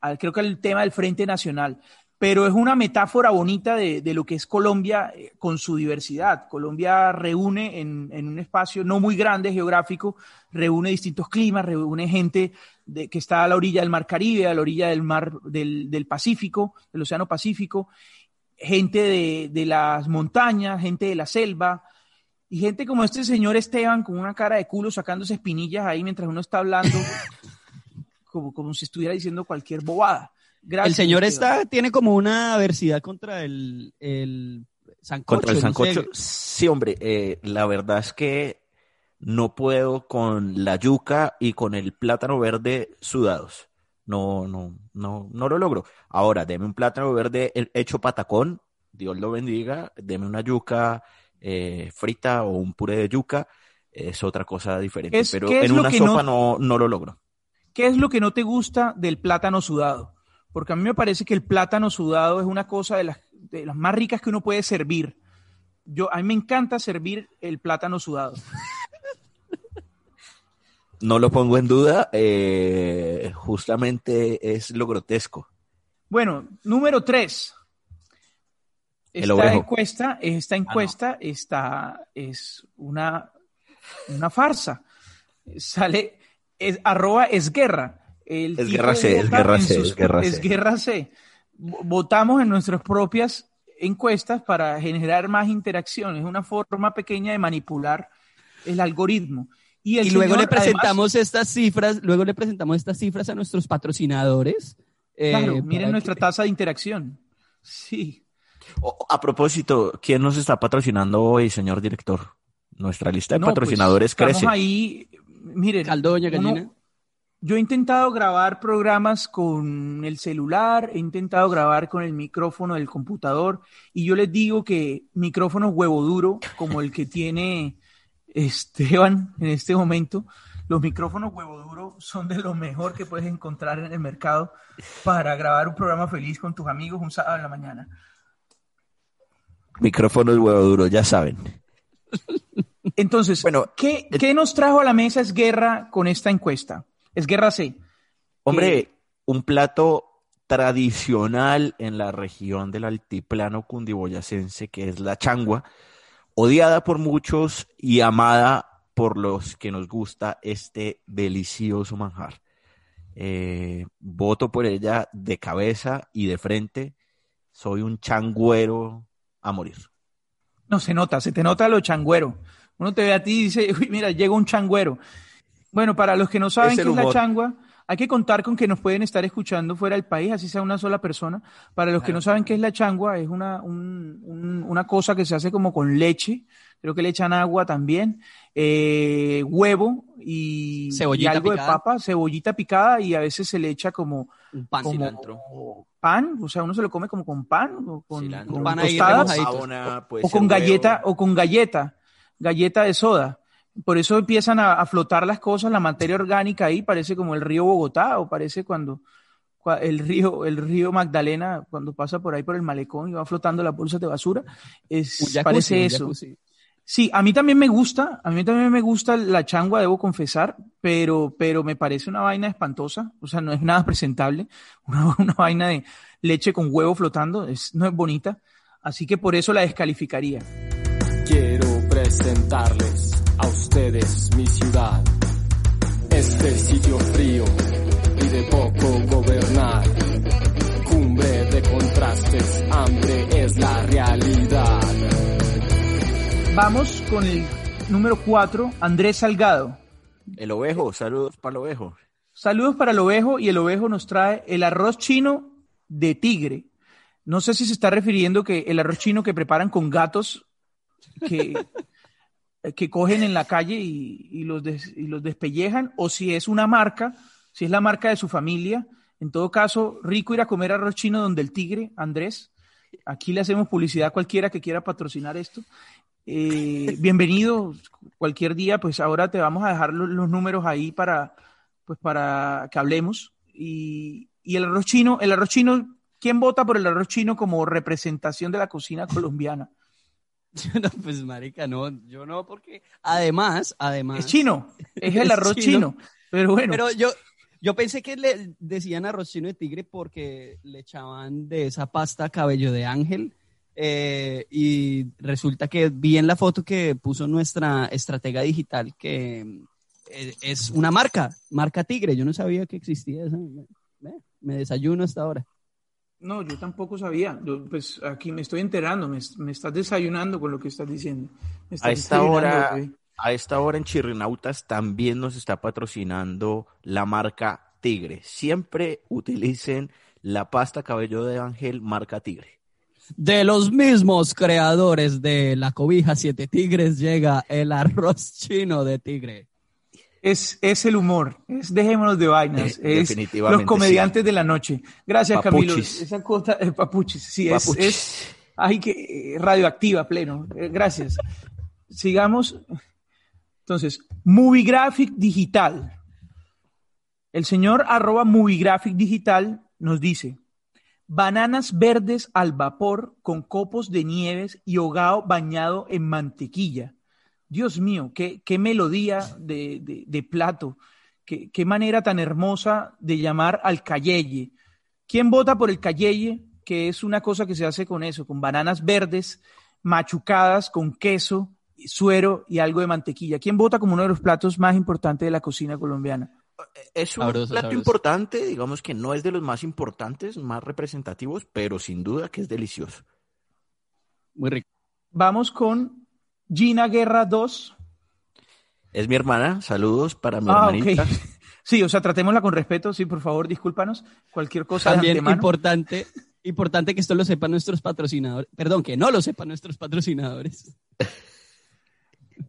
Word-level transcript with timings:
a, 0.00 0.16
creo 0.16 0.32
que 0.32 0.40
al 0.40 0.58
tema 0.58 0.80
del 0.80 0.90
Frente 0.90 1.26
Nacional, 1.26 1.78
pero 2.20 2.46
es 2.46 2.52
una 2.52 2.76
metáfora 2.76 3.30
bonita 3.30 3.76
de, 3.76 4.02
de 4.02 4.12
lo 4.12 4.24
que 4.24 4.34
es 4.34 4.46
Colombia 4.46 5.10
eh, 5.16 5.32
con 5.38 5.56
su 5.56 5.76
diversidad. 5.76 6.48
Colombia 6.50 7.12
reúne 7.12 7.80
en, 7.80 8.10
en, 8.12 8.28
un 8.28 8.38
espacio 8.38 8.84
no 8.84 9.00
muy 9.00 9.16
grande 9.16 9.54
geográfico, 9.54 10.16
reúne 10.52 10.90
distintos 10.90 11.30
climas, 11.30 11.64
reúne 11.64 12.06
gente 12.08 12.52
de, 12.84 13.08
que 13.08 13.16
está 13.16 13.42
a 13.42 13.48
la 13.48 13.56
orilla 13.56 13.80
del 13.80 13.88
Mar 13.88 14.06
Caribe, 14.06 14.46
a 14.46 14.52
la 14.52 14.60
orilla 14.60 14.88
del 14.88 15.02
Mar 15.02 15.32
del, 15.44 15.90
del 15.90 16.06
Pacífico, 16.06 16.74
del 16.92 17.00
Océano 17.00 17.26
Pacífico, 17.26 17.88
gente 18.54 18.98
de, 18.98 19.48
de 19.50 19.64
las 19.64 20.06
montañas, 20.06 20.78
gente 20.82 21.06
de 21.06 21.14
la 21.14 21.24
selva, 21.24 21.84
y 22.50 22.60
gente 22.60 22.84
como 22.84 23.02
este 23.02 23.24
señor 23.24 23.56
Esteban 23.56 24.02
con 24.02 24.18
una 24.18 24.34
cara 24.34 24.56
de 24.56 24.66
culo 24.66 24.90
sacándose 24.90 25.32
espinillas 25.32 25.86
ahí 25.86 26.04
mientras 26.04 26.28
uno 26.28 26.40
está 26.40 26.58
hablando, 26.58 26.98
como, 28.30 28.52
como 28.52 28.74
si 28.74 28.84
estuviera 28.84 29.14
diciendo 29.14 29.46
cualquier 29.46 29.80
bobada. 29.80 30.32
Gracias, 30.62 30.98
el 30.98 31.04
señor 31.04 31.24
está, 31.24 31.64
tiene 31.64 31.90
como 31.90 32.14
una 32.14 32.54
aversidad 32.54 33.00
contra 33.00 33.44
el, 33.44 33.94
el 33.98 34.66
sancocho. 35.00 35.36
Contra 35.36 35.52
el 35.52 35.60
sancocho. 35.60 36.02
No 36.02 36.08
sé. 36.12 36.22
Sí, 36.22 36.68
hombre, 36.68 36.96
eh, 37.00 37.38
la 37.42 37.66
verdad 37.66 37.98
es 37.98 38.12
que 38.12 38.60
no 39.18 39.54
puedo 39.54 40.06
con 40.06 40.64
la 40.64 40.76
yuca 40.76 41.36
y 41.40 41.52
con 41.52 41.74
el 41.74 41.92
plátano 41.92 42.38
verde 42.38 42.90
sudados. 43.00 43.68
No, 44.06 44.48
no, 44.48 44.76
no, 44.92 45.28
no 45.32 45.48
lo 45.48 45.58
logro. 45.58 45.84
Ahora, 46.08 46.44
deme 46.44 46.64
un 46.64 46.74
plátano 46.74 47.12
verde 47.12 47.52
hecho 47.74 48.00
patacón, 48.00 48.60
Dios 48.92 49.18
lo 49.18 49.30
bendiga, 49.30 49.92
deme 49.96 50.26
una 50.26 50.40
yuca 50.40 51.02
eh, 51.40 51.90
frita 51.94 52.42
o 52.42 52.50
un 52.50 52.74
puré 52.74 52.96
de 52.96 53.08
yuca, 53.08 53.46
es 53.92 54.22
otra 54.24 54.44
cosa 54.44 54.78
diferente. 54.78 55.18
Es, 55.18 55.30
pero 55.30 55.48
en 55.50 55.72
una 55.72 55.90
sopa 55.90 56.22
no, 56.22 56.56
no, 56.58 56.58
no 56.58 56.78
lo 56.78 56.88
logro. 56.88 57.20
¿Qué 57.72 57.86
es 57.86 57.96
lo 57.96 58.08
que 58.08 58.20
no 58.20 58.32
te 58.32 58.42
gusta 58.42 58.94
del 58.96 59.18
plátano 59.18 59.60
sudado? 59.60 60.14
Porque 60.52 60.72
a 60.72 60.76
mí 60.76 60.82
me 60.82 60.94
parece 60.94 61.24
que 61.24 61.34
el 61.34 61.42
plátano 61.42 61.90
sudado 61.90 62.40
es 62.40 62.46
una 62.46 62.66
cosa 62.66 62.96
de 62.96 63.04
las, 63.04 63.20
de 63.32 63.66
las 63.66 63.76
más 63.76 63.94
ricas 63.94 64.20
que 64.20 64.30
uno 64.30 64.40
puede 64.40 64.62
servir. 64.62 65.16
Yo, 65.84 66.12
a 66.12 66.18
mí 66.18 66.22
me 66.24 66.34
encanta 66.34 66.78
servir 66.78 67.28
el 67.40 67.58
plátano 67.58 67.98
sudado. 67.98 68.34
No 71.02 71.18
lo 71.18 71.30
pongo 71.30 71.56
en 71.56 71.66
duda, 71.66 72.10
eh, 72.12 73.32
justamente 73.34 74.54
es 74.54 74.70
lo 74.70 74.86
grotesco. 74.86 75.48
Bueno, 76.10 76.46
número 76.62 77.02
tres. 77.02 77.54
Esta 79.12 79.52
encuesta, 79.54 80.18
esta 80.20 80.56
encuesta 80.56 81.16
está, 81.18 82.08
es 82.14 82.66
una, 82.76 83.32
una 84.08 84.28
farsa. 84.28 84.82
Sale, 85.56 86.18
es, 86.58 86.78
arroba 86.84 87.24
es 87.24 87.50
guerra. 87.50 87.99
El 88.32 88.58
Es 88.60 88.68
guerra 88.68 88.94
C, 88.94 89.18
es 89.18 89.28
guerra 89.28 89.58
C, 89.60 89.74
sus- 89.74 89.88
es 89.88 89.96
guerra 89.96 90.22
es 90.22 90.36
C. 90.36 90.40
guerra 90.40 90.76
C. 90.76 91.10
Vo- 91.58 91.80
Votamos 91.82 92.40
en 92.40 92.48
nuestras 92.48 92.80
propias 92.80 93.50
encuestas 93.80 94.40
para 94.42 94.80
generar 94.80 95.26
más 95.26 95.48
interacción. 95.48 96.14
Es 96.16 96.24
una 96.24 96.44
forma 96.44 96.94
pequeña 96.94 97.32
de 97.32 97.38
manipular 97.38 98.08
el 98.66 98.78
algoritmo. 98.78 99.48
Y, 99.82 99.98
el 99.98 100.06
Y 100.06 100.10
luego 100.10 100.34
señor, 100.34 100.40
le 100.42 100.46
presentamos 100.46 101.14
estas 101.16 101.48
cifras, 101.48 102.00
luego 102.04 102.24
le 102.24 102.34
presentamos 102.34 102.76
estas 102.76 102.98
cifras 102.98 103.28
a 103.30 103.34
nuestros 103.34 103.66
patrocinadores. 103.66 104.76
eh, 105.16 105.30
claro, 105.32 105.62
miren 105.64 105.86
que- 105.88 105.92
nuestra 105.92 106.14
tasa 106.14 106.44
de 106.44 106.48
interacción. 106.50 107.18
Sí. 107.62 108.24
A 109.08 109.20
propósito, 109.20 109.98
¿quién 110.00 110.22
nos 110.22 110.36
está 110.36 110.58
patrocinando 110.60 111.20
hoy, 111.22 111.50
señor 111.50 111.80
director? 111.80 112.20
Nuestra 112.76 113.10
lista 113.10 113.34
de 113.34 113.40
No, 113.40 113.46
pues, 113.46 113.54
patrocinadores 113.54 114.12
estamos 114.12 114.32
crece. 114.34 114.46
ahí, 114.48 115.08
miren. 115.42 115.84
Caldoña, 115.84 116.28
uno- 116.38 116.52
gallina. 116.54 116.70
Yo 117.42 117.56
he 117.56 117.58
intentado 117.58 118.10
grabar 118.12 118.60
programas 118.60 119.26
con 119.26 120.04
el 120.04 120.18
celular, 120.18 120.90
he 120.92 120.98
intentado 120.98 121.48
grabar 121.48 121.88
con 121.88 122.02
el 122.02 122.12
micrófono 122.12 122.74
del 122.74 122.86
computador 122.86 123.62
y 123.94 124.04
yo 124.04 124.14
les 124.14 124.30
digo 124.30 124.62
que 124.62 125.04
micrófonos 125.14 125.72
huevo 125.72 126.02
duro, 126.02 126.38
como 126.56 126.82
el 126.82 126.92
que 126.92 127.06
tiene 127.06 127.78
Esteban 128.28 129.34
en 129.40 129.46
este 129.48 129.74
momento, 129.74 130.26
los 130.68 130.82
micrófonos 130.82 131.32
huevo 131.32 131.62
duro 131.62 131.96
son 131.98 132.28
de 132.28 132.36
lo 132.36 132.54
mejor 132.54 132.92
que 132.92 133.06
puedes 133.06 133.26
encontrar 133.26 133.78
en 133.78 133.90
el 133.90 134.00
mercado 134.00 134.52
para 135.02 135.34
grabar 135.34 135.66
un 135.66 135.74
programa 135.74 136.08
feliz 136.08 136.38
con 136.38 136.54
tus 136.54 136.66
amigos 136.66 137.00
un 137.00 137.10
sábado 137.10 137.36
en 137.36 137.42
la 137.42 137.48
mañana. 137.48 137.88
Micrófonos 139.80 140.36
huevo 140.36 140.60
duro, 140.60 140.86
ya 140.88 141.04
saben. 141.04 141.38
Entonces, 142.96 143.40
Bueno, 143.40 143.72
¿qué, 143.74 144.08
qué 144.10 144.34
nos 144.34 144.52
trajo 144.52 144.80
a 144.80 144.84
la 144.84 144.92
mesa 144.92 145.22
es 145.22 145.32
guerra 145.32 145.88
con 145.90 146.06
esta 146.06 146.28
encuesta? 146.28 146.84
Es 147.14 147.26
guerra 147.26 147.50
C. 147.50 147.76
Hombre, 148.42 148.94
un 149.24 149.42
plato 149.42 150.10
tradicional 150.46 151.74
en 151.78 151.98
la 151.98 152.10
región 152.10 152.70
del 152.70 152.84
altiplano 152.84 153.62
cundiboyacense, 153.62 154.68
que 154.68 154.88
es 154.88 154.98
la 154.98 155.16
changua, 155.16 155.64
odiada 156.34 156.82
por 156.82 156.98
muchos 156.98 157.68
y 157.78 158.00
amada 158.00 158.84
por 158.94 159.16
los 159.16 159.56
que 159.56 159.70
nos 159.70 159.86
gusta 159.86 160.38
este 160.42 161.02
delicioso 161.06 161.96
manjar. 161.96 162.40
Eh, 163.14 163.86
voto 163.98 164.50
por 164.50 164.66
ella 164.66 165.08
de 165.12 165.38
cabeza 165.38 166.08
y 166.12 166.26
de 166.26 166.38
frente. 166.38 166.94
Soy 167.52 167.82
un 167.82 167.98
changuero 167.98 169.06
a 169.40 169.52
morir. 169.52 169.76
No, 170.68 170.80
se 170.80 170.94
nota, 170.94 171.20
se 171.20 171.32
te 171.32 171.42
nota 171.42 171.68
lo 171.68 171.80
changüero. 171.80 172.38
Uno 172.78 172.94
te 172.94 173.02
ve 173.02 173.12
a 173.12 173.22
ti 173.22 173.40
y 173.40 173.42
dice, 173.44 173.72
uy, 173.78 173.88
mira, 173.90 174.10
llega 174.10 174.34
un 174.34 174.44
changüero. 174.44 174.98
Bueno, 175.72 175.94
para 175.94 176.16
los 176.16 176.28
que 176.28 176.40
no 176.40 176.50
saben 176.50 176.72
Es 176.72 176.76
qué 176.84 176.88
es 176.90 176.96
la 176.96 177.10
changua, 177.12 177.54
hay 177.86 177.96
que 177.96 178.06
contar 178.08 178.42
con 178.42 178.56
que 178.56 178.68
nos 178.68 178.80
pueden 178.80 179.02
estar 179.02 179.24
escuchando 179.24 179.74
fuera 179.76 179.96
del 179.96 180.04
país, 180.04 180.32
así 180.32 180.48
sea 180.48 180.62
una 180.62 180.78
sola 180.78 181.00
persona. 181.00 181.42
Para 181.74 181.90
los 181.92 182.02
que 182.02 182.12
no 182.12 182.20
saben 182.20 182.44
qué 182.44 182.54
es 182.54 182.60
la 182.60 182.72
changua, 182.72 183.18
es 183.18 183.28
una, 183.28 183.60
un- 183.62 184.20
un- 184.24 184.62
una 184.64 184.86
cosa 184.86 185.14
que 185.14 185.24
se 185.24 185.34
hace 185.34 185.50
como 185.50 185.72
con 185.72 185.98
leche, 185.98 186.44
creo 186.80 186.94
que 186.94 187.02
le 187.02 187.08
echan 187.10 187.32
agua 187.32 187.66
también, 187.66 188.20
eh, 188.54 189.42
huevo 189.46 190.04
y, 190.18 190.88
y 190.88 190.92
Cebollita 190.92 191.32
algo 191.32 191.50
picada. 191.50 191.66
de 191.66 191.72
papa, 191.72 191.98
cebollita 191.98 192.52
picada 192.52 193.00
y 193.00 193.14
a 193.14 193.20
veces 193.20 193.48
se 193.48 193.58
le 193.58 193.68
echa 193.70 193.90
como, 193.92 194.28
Un 194.52 194.66
pan 194.66 194.82
como 194.84 194.92
cilantro. 194.94 195.38
pan, 195.98 196.38
o 196.42 196.48
sea, 196.48 196.62
uno 196.62 196.72
se 196.74 196.82
lo 196.82 196.90
come 196.90 197.08
como 197.08 197.24
con 197.24 197.44
pan 197.44 197.76
o 197.88 198.02
con, 198.02 198.22
Cilantro. 198.24 198.54
con 198.54 198.64
Pan 198.64 198.78
ahí 198.78 198.96
tostadas 198.96 199.36
puede 200.08 200.24
o 200.24 200.28
con 200.30 200.42
huevo. 200.42 200.48
galleta 200.48 201.00
o 201.04 201.16
con 201.16 201.34
galleta, 201.34 201.96
galleta 202.38 202.82
de 202.84 202.94
soda. 202.94 203.39
Por 203.84 203.98
eso 203.98 204.18
empiezan 204.18 204.58
a, 204.58 204.74
a 204.74 204.86
flotar 204.86 205.26
las 205.26 205.38
cosas, 205.40 205.70
la 205.70 205.80
materia 205.80 206.16
orgánica 206.16 206.66
ahí 206.66 206.82
parece 206.82 207.14
como 207.16 207.34
el 207.34 207.40
río 207.40 207.64
Bogotá 207.64 208.18
o 208.18 208.28
parece 208.28 208.64
cuando 208.64 209.00
cua- 209.62 209.78
el 209.80 209.98
río 210.00 210.44
el 210.44 210.56
río 210.56 210.92
Magdalena 210.92 211.64
cuando 211.70 211.92
pasa 211.92 212.18
por 212.18 212.34
ahí 212.34 212.42
por 212.42 212.56
el 212.56 212.62
malecón 212.62 213.08
y 213.08 213.12
va 213.12 213.24
flotando 213.24 213.62
las 213.62 213.76
bolsas 213.76 214.00
de 214.00 214.06
basura, 214.06 214.42
es 214.88 215.38
parece 215.44 215.84
eso. 215.86 216.10
Sí, 216.82 217.08
a 217.12 217.22
mí 217.22 217.32
también 217.32 217.56
me 217.56 217.68
gusta, 217.68 218.20
a 218.24 218.30
mí 218.32 218.42
también 218.42 218.68
me 218.72 218.80
gusta 218.80 219.16
la 219.16 219.44
changua, 219.46 219.80
debo 219.80 219.96
confesar, 219.96 220.56
pero, 220.80 221.36
pero 221.38 221.62
me 221.62 221.76
parece 221.76 222.10
una 222.10 222.20
vaina 222.22 222.48
espantosa, 222.48 223.12
o 223.20 223.28
sea, 223.28 223.40
no 223.40 223.52
es 223.52 223.62
nada 223.62 223.84
presentable, 223.84 224.48
una, 224.86 225.14
una 225.16 225.34
vaina 225.34 225.68
de 225.68 225.84
leche 226.22 226.52
con 226.52 226.68
huevo 226.70 226.96
flotando, 226.96 227.46
es, 227.46 227.74
no 227.76 227.86
es 227.86 227.92
bonita, 227.94 228.38
así 228.82 229.06
que 229.06 229.18
por 229.18 229.36
eso 229.36 229.52
la 229.52 229.60
descalificaría. 229.60 230.40
Quiero 231.26 231.68
presentarles 231.88 233.19
a 233.42 233.46
ustedes 233.46 234.34
mi 234.36 234.46
ciudad. 234.46 235.02
Este 236.10 236.58
sitio 236.58 236.98
frío 236.98 237.44
y 238.22 238.28
de 238.28 238.42
poco 238.50 239.16
gobernar. 239.16 239.84
Cumbre 240.84 241.44
de 241.46 241.62
contrastes, 241.62 242.64
hambre 242.70 243.28
es 243.42 243.56
la 243.56 243.82
realidad. 243.86 244.80
Vamos 246.54 247.02
con 247.08 247.24
el 247.26 247.46
número 247.88 248.18
4, 248.24 248.72
Andrés 248.80 249.18
Salgado. 249.18 249.78
El 250.36 250.50
ovejo, 250.50 250.92
saludos 250.92 251.36
para 251.38 251.52
el 251.52 251.56
ovejo. 251.58 251.96
Saludos 252.32 252.76
para 252.76 252.90
el 252.90 252.98
ovejo 252.98 253.38
y 253.38 253.48
el 253.48 253.58
ovejo 253.58 253.88
nos 253.88 254.06
trae 254.06 254.44
el 254.48 254.62
arroz 254.62 254.98
chino 254.98 255.50
de 255.88 256.14
tigre. 256.14 256.66
No 257.24 257.40
sé 257.40 257.54
si 257.54 257.64
se 257.64 257.72
está 257.72 257.88
refiriendo 257.90 258.44
que 258.44 258.64
el 258.66 258.78
arroz 258.78 258.98
chino 258.98 259.22
que 259.22 259.34
preparan 259.34 259.70
con 259.70 259.88
gatos 259.88 260.44
que, 261.26 261.54
que 262.76 262.90
cogen 262.90 263.22
en 263.22 263.34
la 263.34 263.44
calle 263.46 263.76
y, 263.76 264.28
y 264.30 264.44
los 264.44 264.62
des- 264.62 264.92
y 264.96 265.06
los 265.06 265.22
despellejan 265.22 265.92
o 265.96 266.08
si 266.08 266.34
es 266.34 266.46
una 266.48 266.66
marca, 266.66 267.14
si 267.52 267.64
es 267.64 267.70
la 267.70 267.80
marca 267.80 268.08
de 268.10 268.16
su 268.16 268.28
familia. 268.28 268.86
En 269.18 269.30
todo 269.30 269.50
caso, 269.50 269.98
rico 270.02 270.34
ir 270.34 270.40
a 270.40 270.46
comer 270.46 270.72
arroz 270.72 270.94
chino 270.94 271.20
donde 271.20 271.42
el 271.42 271.52
tigre, 271.52 271.90
Andrés. 271.96 272.50
Aquí 273.04 273.32
le 273.32 273.40
hacemos 273.40 273.68
publicidad 273.68 274.08
a 274.08 274.10
cualquiera 274.12 274.50
que 274.50 274.60
quiera 274.60 274.82
patrocinar 274.82 275.36
esto. 275.36 275.62
Eh, 276.26 276.96
bienvenido 277.00 277.74
cualquier 278.18 278.54
día, 278.54 278.78
pues 278.78 279.00
ahora 279.00 279.30
te 279.30 279.40
vamos 279.40 279.64
a 279.64 279.68
dejar 279.70 279.92
los, 279.92 280.08
los 280.08 280.28
números 280.28 280.64
ahí 280.66 280.92
para, 280.92 281.34
pues 281.84 281.98
para 281.98 282.68
que 282.70 282.78
hablemos. 282.78 283.32
Y, 283.52 284.28
y 284.42 284.56
el 284.56 284.64
arroz 284.64 284.86
chino, 284.86 285.18
el 285.20 285.32
arroz 285.32 285.48
chino, 285.50 285.96
¿quién 286.18 286.40
vota 286.40 286.64
por 286.64 286.76
el 286.76 286.86
arroz 286.86 287.08
chino 287.08 287.36
como 287.36 287.64
representación 287.66 288.52
de 288.52 288.58
la 288.58 288.68
cocina 288.68 289.06
colombiana? 289.14 289.70
No, 290.82 290.90
pues 291.02 291.22
marica, 291.22 291.66
no, 291.66 291.90
yo 292.08 292.26
no, 292.26 292.46
porque 292.46 292.82
además, 293.02 293.74
además. 293.78 294.20
Es 294.20 294.26
chino, 294.26 294.68
es 294.94 295.14
el 295.16 295.30
Es 295.30 295.30
arroz 295.30 295.54
chino. 295.54 295.94
chino. 295.94 295.96
Pero 296.30 296.52
bueno, 296.52 296.70
Pero 296.72 296.90
yo, 296.92 297.10
yo 297.60 297.74
pensé 297.74 298.02
que 298.02 298.16
le 298.16 298.54
decían 298.58 299.04
arroz 299.06 299.30
chino 299.30 299.48
de 299.48 299.54
tigre 299.54 299.84
porque 299.84 300.58
le 300.62 300.80
echaban 300.80 301.48
de 301.48 301.66
esa 301.66 301.86
pasta 301.86 302.28
cabello 302.30 302.72
de 302.72 302.84
ángel. 302.84 303.34
eh, 303.76 304.46
y 304.50 305.06
resulta 305.18 305.68
que 305.68 305.88
vi 305.88 306.18
en 306.18 306.26
la 306.26 306.36
foto 306.36 306.62
que 306.64 306.94
puso 306.96 307.26
nuestra 307.26 307.86
estratega 307.86 308.42
digital 308.42 308.94
que 308.96 309.60
eh, 310.10 310.34
es 310.42 310.70
una 310.70 310.90
marca, 310.90 311.30
marca 311.50 311.84
tigre. 311.84 312.16
Yo 312.16 312.24
no 312.24 312.32
sabía 312.32 312.66
que 312.66 312.76
existía 312.76 313.24
esa. 313.24 313.36
Me, 314.00 314.12
me 314.40 314.56
desayuno 314.56 315.04
hasta 315.04 315.22
ahora. 315.22 315.46
No, 316.20 316.42
yo 316.42 316.58
tampoco 316.58 316.98
sabía. 316.98 317.38
Yo, 317.42 317.64
pues 317.68 318.00
aquí 318.02 318.32
me 318.32 318.42
estoy 318.42 318.60
enterando, 318.60 319.08
me, 319.08 319.18
me 319.38 319.52
estás 319.52 319.72
desayunando 319.72 320.38
con 320.38 320.50
lo 320.50 320.60
que 320.60 320.68
estás 320.68 320.88
diciendo. 320.88 321.30
Me 321.68 321.76
estás 321.76 321.88
A 321.88 321.92
esta 321.92 322.22
hora, 322.22 322.76
a 323.16 323.32
esta 323.32 323.60
hora 323.60 323.78
en 323.78 323.84
Chirrinautas 323.84 324.66
también 324.66 325.20
nos 325.20 325.36
está 325.36 325.60
patrocinando 325.60 326.66
la 326.82 327.06
marca 327.06 327.74
Tigre. 327.80 328.20
Siempre 328.22 329.02
utilicen 329.08 329.90
la 330.22 330.50
pasta 330.50 330.82
cabello 330.82 331.24
de 331.24 331.38
ángel 331.38 331.80
marca 331.80 332.20
Tigre. 332.20 332.60
De 333.16 333.42
los 333.44 333.72
mismos 333.72 334.34
creadores 334.34 335.20
de 335.20 335.56
la 335.56 335.72
cobija 335.72 336.14
Siete 336.14 336.46
Tigres 336.46 336.98
llega 336.98 337.44
el 337.48 337.72
arroz 337.72 338.34
chino 338.34 338.84
de 338.84 338.98
tigre. 338.98 339.49
Es, 340.22 340.58
es 340.60 340.84
el 340.84 340.96
humor, 340.96 341.38
es 341.48 341.72
dejémonos 341.72 342.18
de 342.18 342.26
vainas, 342.26 342.78
Eh, 342.78 343.00
es 343.00 343.08
definitivamente, 343.08 343.62
los 343.62 343.66
comediantes 343.66 344.22
de 344.22 344.32
la 344.32 344.44
noche. 344.44 344.82
Gracias, 345.06 345.40
Camilo. 345.40 345.76
Esa 345.76 346.22
cosa, 346.22 346.58
eh, 346.60 346.72
papuchis, 346.72 347.22
sí, 347.22 347.48
es, 347.48 347.64
Papuchis. 347.64 347.86
es 347.86 348.36
ay, 348.56 348.78
que 348.78 348.90
eh, 348.90 349.38
radioactiva, 349.38 350.06
pleno. 350.06 350.46
Eh, 350.54 350.68
gracias. 350.68 351.16
Sigamos. 351.88 352.60
Entonces, 353.60 354.00
Movie 354.24 354.64
Graphic 354.64 355.12
Digital. 355.16 355.96
El 357.32 357.44
señor 357.44 357.84
arroba 357.88 358.24
Movie 358.24 358.58
Graphic 358.58 358.96
Digital 358.96 359.62
nos 359.78 360.00
dice, 360.00 360.38
bananas 361.06 361.78
verdes 361.78 362.30
al 362.34 362.52
vapor 362.52 363.16
con 363.22 363.42
copos 363.42 363.90
de 363.90 364.04
nieves 364.04 364.60
y 364.64 364.76
hogao 364.76 365.26
bañado 365.26 365.86
en 365.88 366.08
mantequilla. 366.08 366.94
Dios 367.50 367.78
mío, 367.80 368.12
qué, 368.14 368.40
qué 368.44 368.58
melodía 368.58 369.20
de, 369.38 369.80
de- 369.82 370.04
de 370.06 370.22
plato, 370.22 370.78
qué, 371.26 371.50
qué 371.50 371.64
manera 371.66 372.00
tan 372.02 372.18
hermosa 372.18 372.96
de 373.00 373.18
llamar 373.18 373.60
al 373.64 373.82
cayeye. 373.82 374.52
¿Quién 375.06 375.30
vota 375.30 375.58
por 375.58 375.68
el 375.68 375.80
cayeye? 375.80 376.42
Que 376.64 376.88
es 376.88 377.02
una 377.04 377.20
cosa 377.20 377.44
que 377.44 377.54
se 377.56 377.66
hace 377.66 377.84
con 377.84 378.02
eso, 378.04 378.24
con 378.26 378.40
bananas 378.40 378.84
verdes 378.84 379.42
machucadas, 379.82 380.70
con 380.70 380.92
queso, 380.94 381.52
suero 381.86 382.44
y 382.48 382.60
algo 382.60 382.80
de 382.80 382.86
mantequilla. 382.86 383.38
¿Quién 383.38 383.56
vota 383.56 383.78
como 383.78 383.94
uno 383.94 384.02
de 384.02 384.10
los 384.10 384.20
platos 384.20 384.58
más 384.58 384.76
importantes 384.76 385.26
de 385.26 385.30
la 385.32 385.40
cocina 385.40 385.76
colombiana? 385.76 386.30
Es 386.94 387.16
un 387.18 387.24
Sabroso, 387.24 387.48
plato 387.52 387.66
sabroso. 387.68 387.78
importante, 387.78 388.44
digamos 388.46 388.82
que 388.82 388.94
no 388.94 389.14
es 389.14 389.22
de 389.22 389.32
los 389.32 389.42
más 389.42 389.64
importantes, 389.64 390.36
más 390.36 390.62
representativos, 390.62 391.46
pero 391.52 391.78
sin 391.78 392.04
duda 392.04 392.28
que 392.28 392.42
es 392.42 392.48
delicioso. 392.48 393.02
Muy 394.34 394.50
rico. 394.50 394.68
Vamos 395.10 395.50
con 395.50 395.99
Gina 396.52 396.88
Guerra 396.88 397.24
2. 397.24 397.76
Es 398.92 399.08
mi 399.08 399.14
hermana, 399.14 399.60
saludos 399.62 400.14
para 400.14 400.40
mi 400.40 400.48
Ah, 400.50 400.70
hermanita. 400.72 401.06
Sí, 401.62 401.82
o 401.82 401.88
sea, 401.88 402.00
tratémosla 402.00 402.40
con 402.40 402.52
respeto, 402.54 402.92
sí, 402.92 403.04
por 403.06 403.20
favor, 403.20 403.46
discúlpanos. 403.46 404.02
Cualquier 404.32 404.66
cosa 404.66 404.90
de 404.90 404.96
También 404.96 405.18
antemano. 405.18 405.34
importante, 405.36 406.06
importante 406.42 406.94
que 406.94 407.00
esto 407.02 407.14
lo 407.14 407.24
sepan 407.24 407.50
nuestros 407.52 407.80
patrocinadores. 407.82 408.48
Perdón, 408.56 408.82
que 408.82 408.96
no 408.96 409.10
lo 409.10 409.20
sepan 409.22 409.48
nuestros 409.48 409.76
patrocinadores. 409.76 410.74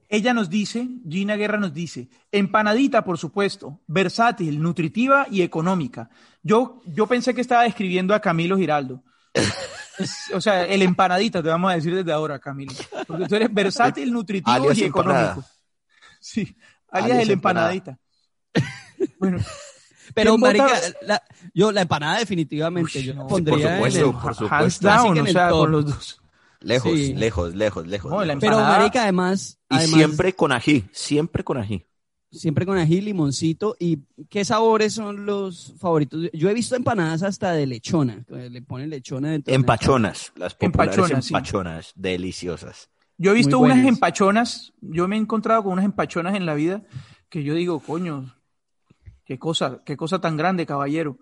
Ella 0.08 0.34
nos 0.34 0.50
dice, 0.50 0.88
Gina 1.08 1.36
Guerra 1.36 1.58
nos 1.60 1.74
dice, 1.74 2.10
empanadita, 2.32 3.04
por 3.04 3.18
supuesto, 3.18 3.82
versátil, 3.86 4.62
nutritiva 4.62 5.28
y 5.30 5.42
económica. 5.42 6.10
Yo, 6.42 6.82
yo 6.88 7.06
pensé 7.06 7.36
que 7.36 7.42
estaba 7.42 7.66
escribiendo 7.66 8.16
a 8.16 8.22
Camilo 8.22 8.58
Giraldo. 8.58 9.04
O 10.34 10.42
sea, 10.42 10.66
el 10.66 10.82
empanadita, 10.82 11.44
te 11.44 11.50
vamos 11.50 11.72
a 11.72 11.76
decir 11.76 11.94
desde 11.96 12.12
ahora, 12.12 12.40
Camilo. 12.40 12.74
Porque 13.08 13.28
tú 13.28 13.36
eres 13.36 13.54
versátil, 13.54 14.12
nutritivo 14.12 14.52
Alias 14.56 14.78
y 14.78 14.84
empanada. 14.86 15.22
económico. 15.32 15.50
Sí, 16.20 16.56
alias, 16.90 17.12
Alias 17.12 17.20
el 17.24 17.32
empanada. 17.32 17.74
empanadita. 17.74 18.00
Bueno, 19.20 19.38
Pero, 20.14 20.38
marica, 20.38 20.70
la, 21.04 21.22
yo 21.54 21.72
la 21.72 21.82
empanada 21.82 22.20
definitivamente, 22.20 23.02
yo 23.02 23.14
no, 23.14 23.28
pondría 23.28 23.78
por 23.78 23.88
en 23.88 23.92
supuesto, 23.94 24.06
el- 24.10 24.12
por 24.22 24.36
supuesto. 24.36 24.56
hands 24.56 24.80
down, 24.82 25.18
en 25.18 25.24
o 25.24 25.28
el 25.28 25.32
sea, 25.34 25.50
top. 25.50 25.60
con 25.60 25.72
los 25.72 25.86
dos. 25.86 26.22
Lejos, 26.60 26.92
Sí. 26.92 27.14
lejos, 27.16 27.56
lejos, 27.56 27.88
lejos. 27.88 28.12
No, 28.12 28.20
la 28.20 28.26
lejos. 28.26 28.42
Pero, 28.42 28.60
marica, 28.60 29.04
además, 29.04 29.58
Y 29.70 29.76
además, 29.76 29.96
siempre 29.96 30.34
con 30.36 30.52
ají, 30.52 30.86
siempre 30.92 31.44
con 31.44 31.58
ají. 31.58 31.86
Siempre 32.32 32.66
con 32.66 32.78
ají, 32.78 33.02
limoncito. 33.02 33.76
¿Y 33.80 34.00
qué 34.30 34.46
sabores 34.46 34.94
son 34.94 35.26
los 35.26 35.74
favoritos? 35.80 36.30
Yo 36.34 36.50
he 36.50 36.54
visto 36.54 36.76
empanadas 36.76 37.24
hasta 37.24 37.52
de 37.54 37.68
lechona, 37.68 38.26
le 38.30 38.62
ponen 38.62 38.90
lechona 38.90 39.32
dentro. 39.32 39.54
Empachonas, 39.54 40.32
las 40.36 40.56
populares 40.56 40.96
Empachonas, 40.98 41.26
sí. 41.26 41.34
empachonas, 41.34 41.92
deliciosas. 41.96 42.90
Yo 43.18 43.32
he 43.32 43.36
visto 43.36 43.58
Muy 43.60 43.66
unas 43.68 43.78
buenas. 43.78 43.94
empachonas, 43.96 44.74
yo 44.82 45.08
me 45.08 45.16
he 45.16 45.20
encontrado 45.20 45.64
con 45.64 45.74
unas 45.74 45.86
empachonas 45.86 46.36
en 46.36 46.46
la 46.46 46.56
vida 46.56 46.82
que 47.30 47.44
yo 47.44 47.54
digo, 47.54 47.80
coño, 47.80 48.34
qué 49.26 49.38
cosa, 49.38 49.82
qué 49.86 49.96
cosa 49.96 50.20
tan 50.20 50.38
grande, 50.38 50.66
caballero. 50.66 51.18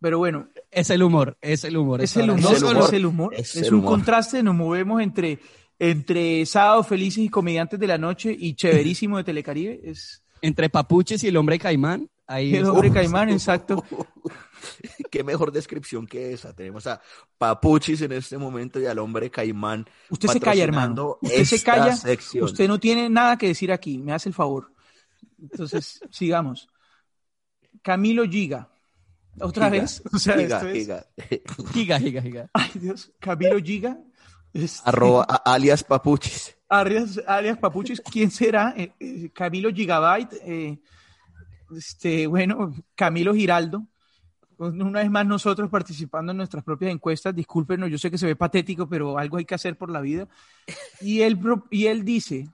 Pero 0.00 0.18
bueno, 0.18 0.48
Es 0.70 0.90
el 0.90 1.02
humor, 1.02 1.36
es 1.40 1.64
el 1.64 1.76
humor. 1.76 2.00
es 2.02 2.16
el 2.16 2.30
humor, 2.30 2.52
Es 2.52 2.62
el 2.62 2.66
humor. 2.66 2.84
es 2.84 2.92
el 2.92 3.06
humor. 3.06 3.34
Es 3.34 3.56
Es, 3.56 3.62
el 3.68 3.74
un 3.74 3.80
humor. 3.80 3.90
contraste, 3.92 4.42
nos 4.42 4.54
movemos 4.54 5.00
entre, 5.02 5.38
entre 5.78 6.44
sábados 6.46 6.86
felices 6.86 7.24
y 7.24 7.28
comediantes 7.28 7.78
de 7.80 7.86
la 7.86 7.98
noche 7.98 8.34
y 8.38 8.54
chéverísimo 8.54 9.16
de 9.18 9.24
Telecaribe. 9.24 9.80
Es 9.84 10.22
Entre 10.46 10.68
papuches 10.70 11.22
y 11.24 11.28
el 11.28 11.36
hombre 11.36 11.58
caimán. 11.58 12.08
Ahí 12.26 12.56
el 12.56 12.66
hombre 12.66 12.92
caimán, 12.92 13.28
exacto. 13.30 13.84
Qué 15.10 15.22
mejor 15.22 15.52
descripción 15.52 16.06
que 16.06 16.32
esa. 16.32 16.54
Tenemos 16.54 16.86
a 16.86 17.00
Papuchis 17.38 18.00
en 18.02 18.12
este 18.12 18.36
momento 18.36 18.80
y 18.80 18.86
al 18.86 18.98
hombre 18.98 19.30
caimán. 19.30 19.86
Usted 20.10 20.28
se 20.28 20.40
calla, 20.40 20.64
hermano. 20.64 21.18
Usted 21.22 21.44
se 21.44 21.62
calla. 21.62 21.96
sección. 21.96 22.44
Usted 22.44 22.66
no 22.66 22.80
tiene 22.80 23.08
nada 23.08 23.36
que 23.38 23.46
decir 23.48 23.70
aquí, 23.70 23.98
me 23.98 24.12
hace 24.12 24.28
el 24.28 24.34
favor. 24.34 24.72
Entonces, 25.40 26.00
sigamos. 26.10 26.68
Camilo 27.82 28.24
Giga. 28.28 28.68
¿Otra 29.38 29.66
Giga, 29.70 29.82
vez? 29.82 30.02
O 30.12 30.18
sea, 30.18 30.34
giga, 30.36 30.56
esto 30.56 30.68
es- 30.68 30.78
giga. 30.78 31.06
Giga, 31.72 31.98
giga, 32.00 32.22
giga. 32.22 32.50
Ay, 32.54 32.70
Dios. 32.74 33.12
Camilo 33.20 33.58
Giga. 33.58 33.98
Este, 34.64 34.88
Arroba 34.88 35.24
alias 35.24 35.84
Papuchis. 35.84 36.56
alias, 36.68 37.20
alias 37.26 37.58
Papuchis. 37.58 38.00
¿Quién 38.00 38.30
será? 38.30 38.74
Eh, 38.76 38.92
eh, 39.00 39.30
Camilo 39.32 39.70
Gigabyte. 39.72 40.34
eh, 40.42 40.78
este, 41.76 42.26
bueno, 42.26 42.74
Camilo 42.94 43.34
Giraldo. 43.34 43.82
Una 44.58 45.00
vez 45.00 45.10
más 45.10 45.26
nosotros 45.26 45.68
participando 45.68 46.32
en 46.32 46.38
nuestras 46.38 46.64
propias 46.64 46.90
encuestas. 46.90 47.34
Discúlpenos, 47.34 47.90
yo 47.90 47.98
sé 47.98 48.10
que 48.10 48.16
se 48.16 48.26
ve 48.26 48.36
patético, 48.36 48.88
pero 48.88 49.18
algo 49.18 49.36
hay 49.36 49.44
que 49.44 49.54
hacer 49.54 49.76
por 49.76 49.90
la 49.90 50.00
vida. 50.00 50.28
Y 51.00 51.20
él, 51.20 51.38
y 51.70 51.86
él 51.86 52.04
dice 52.04 52.48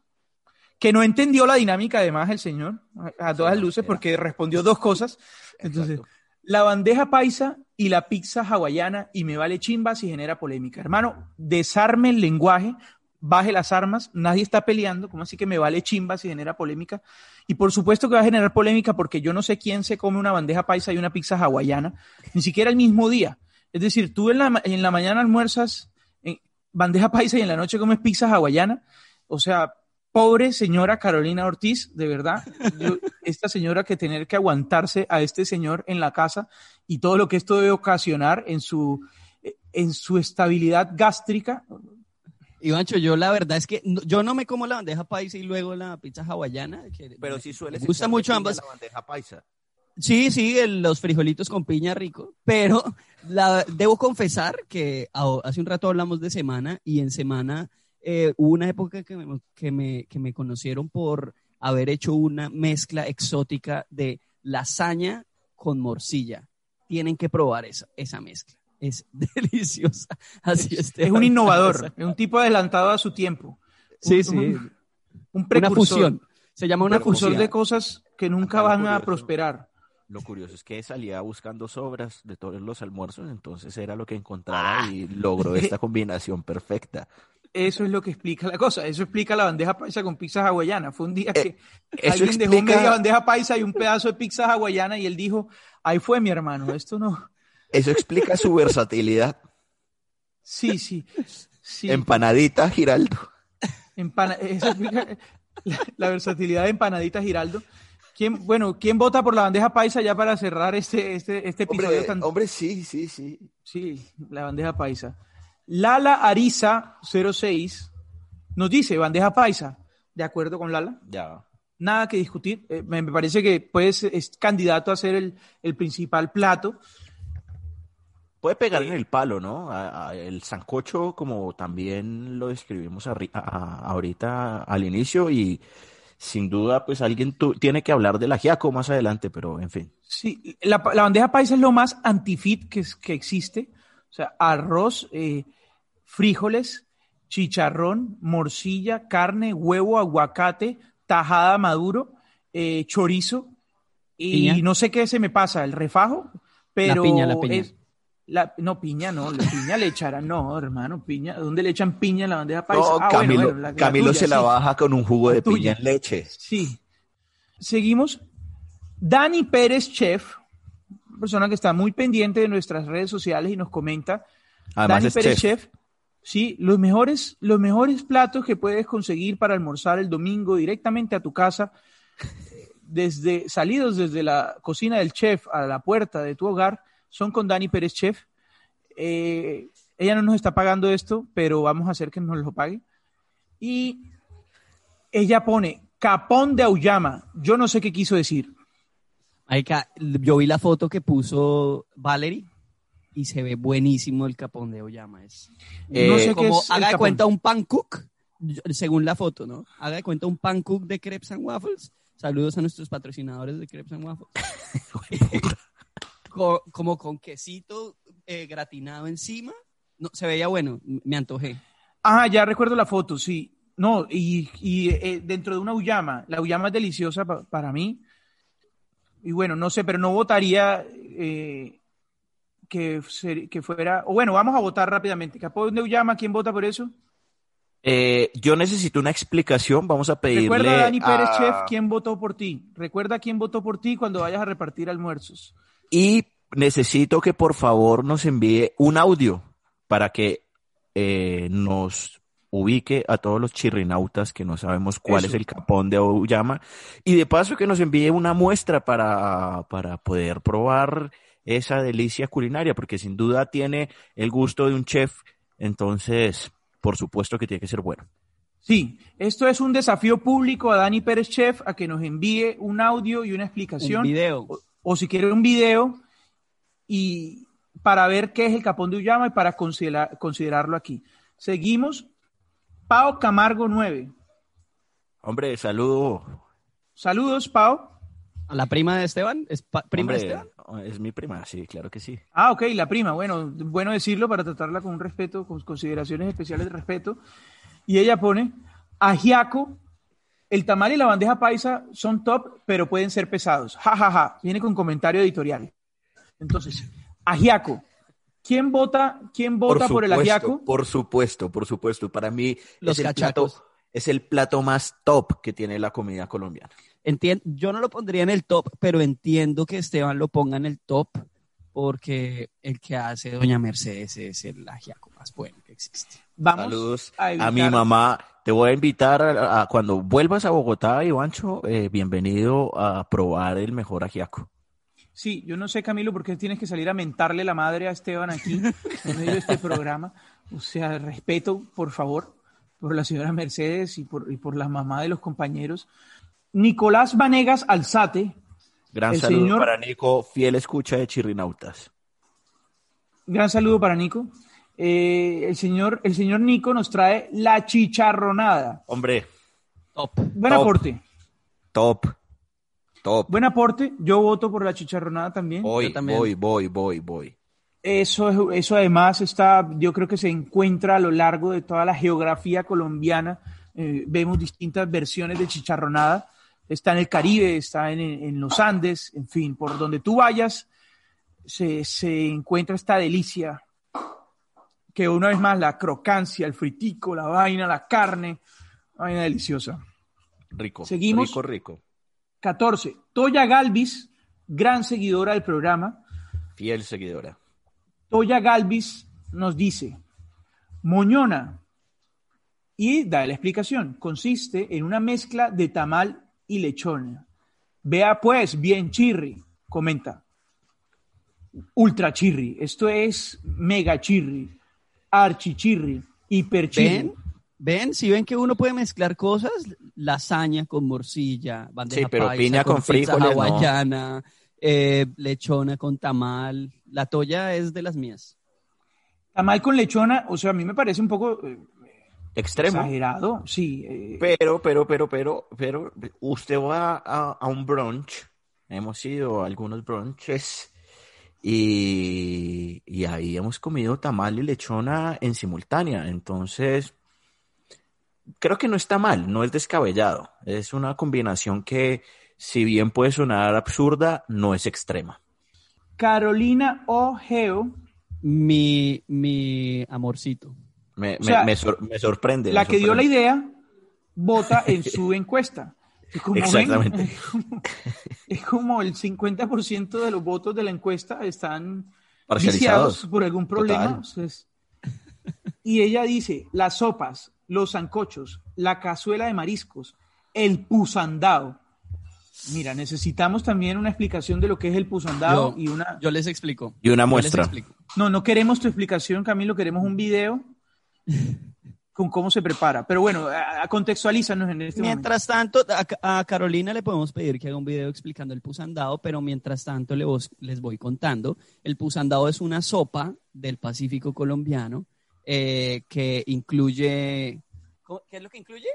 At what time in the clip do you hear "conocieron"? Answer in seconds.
60.32-60.88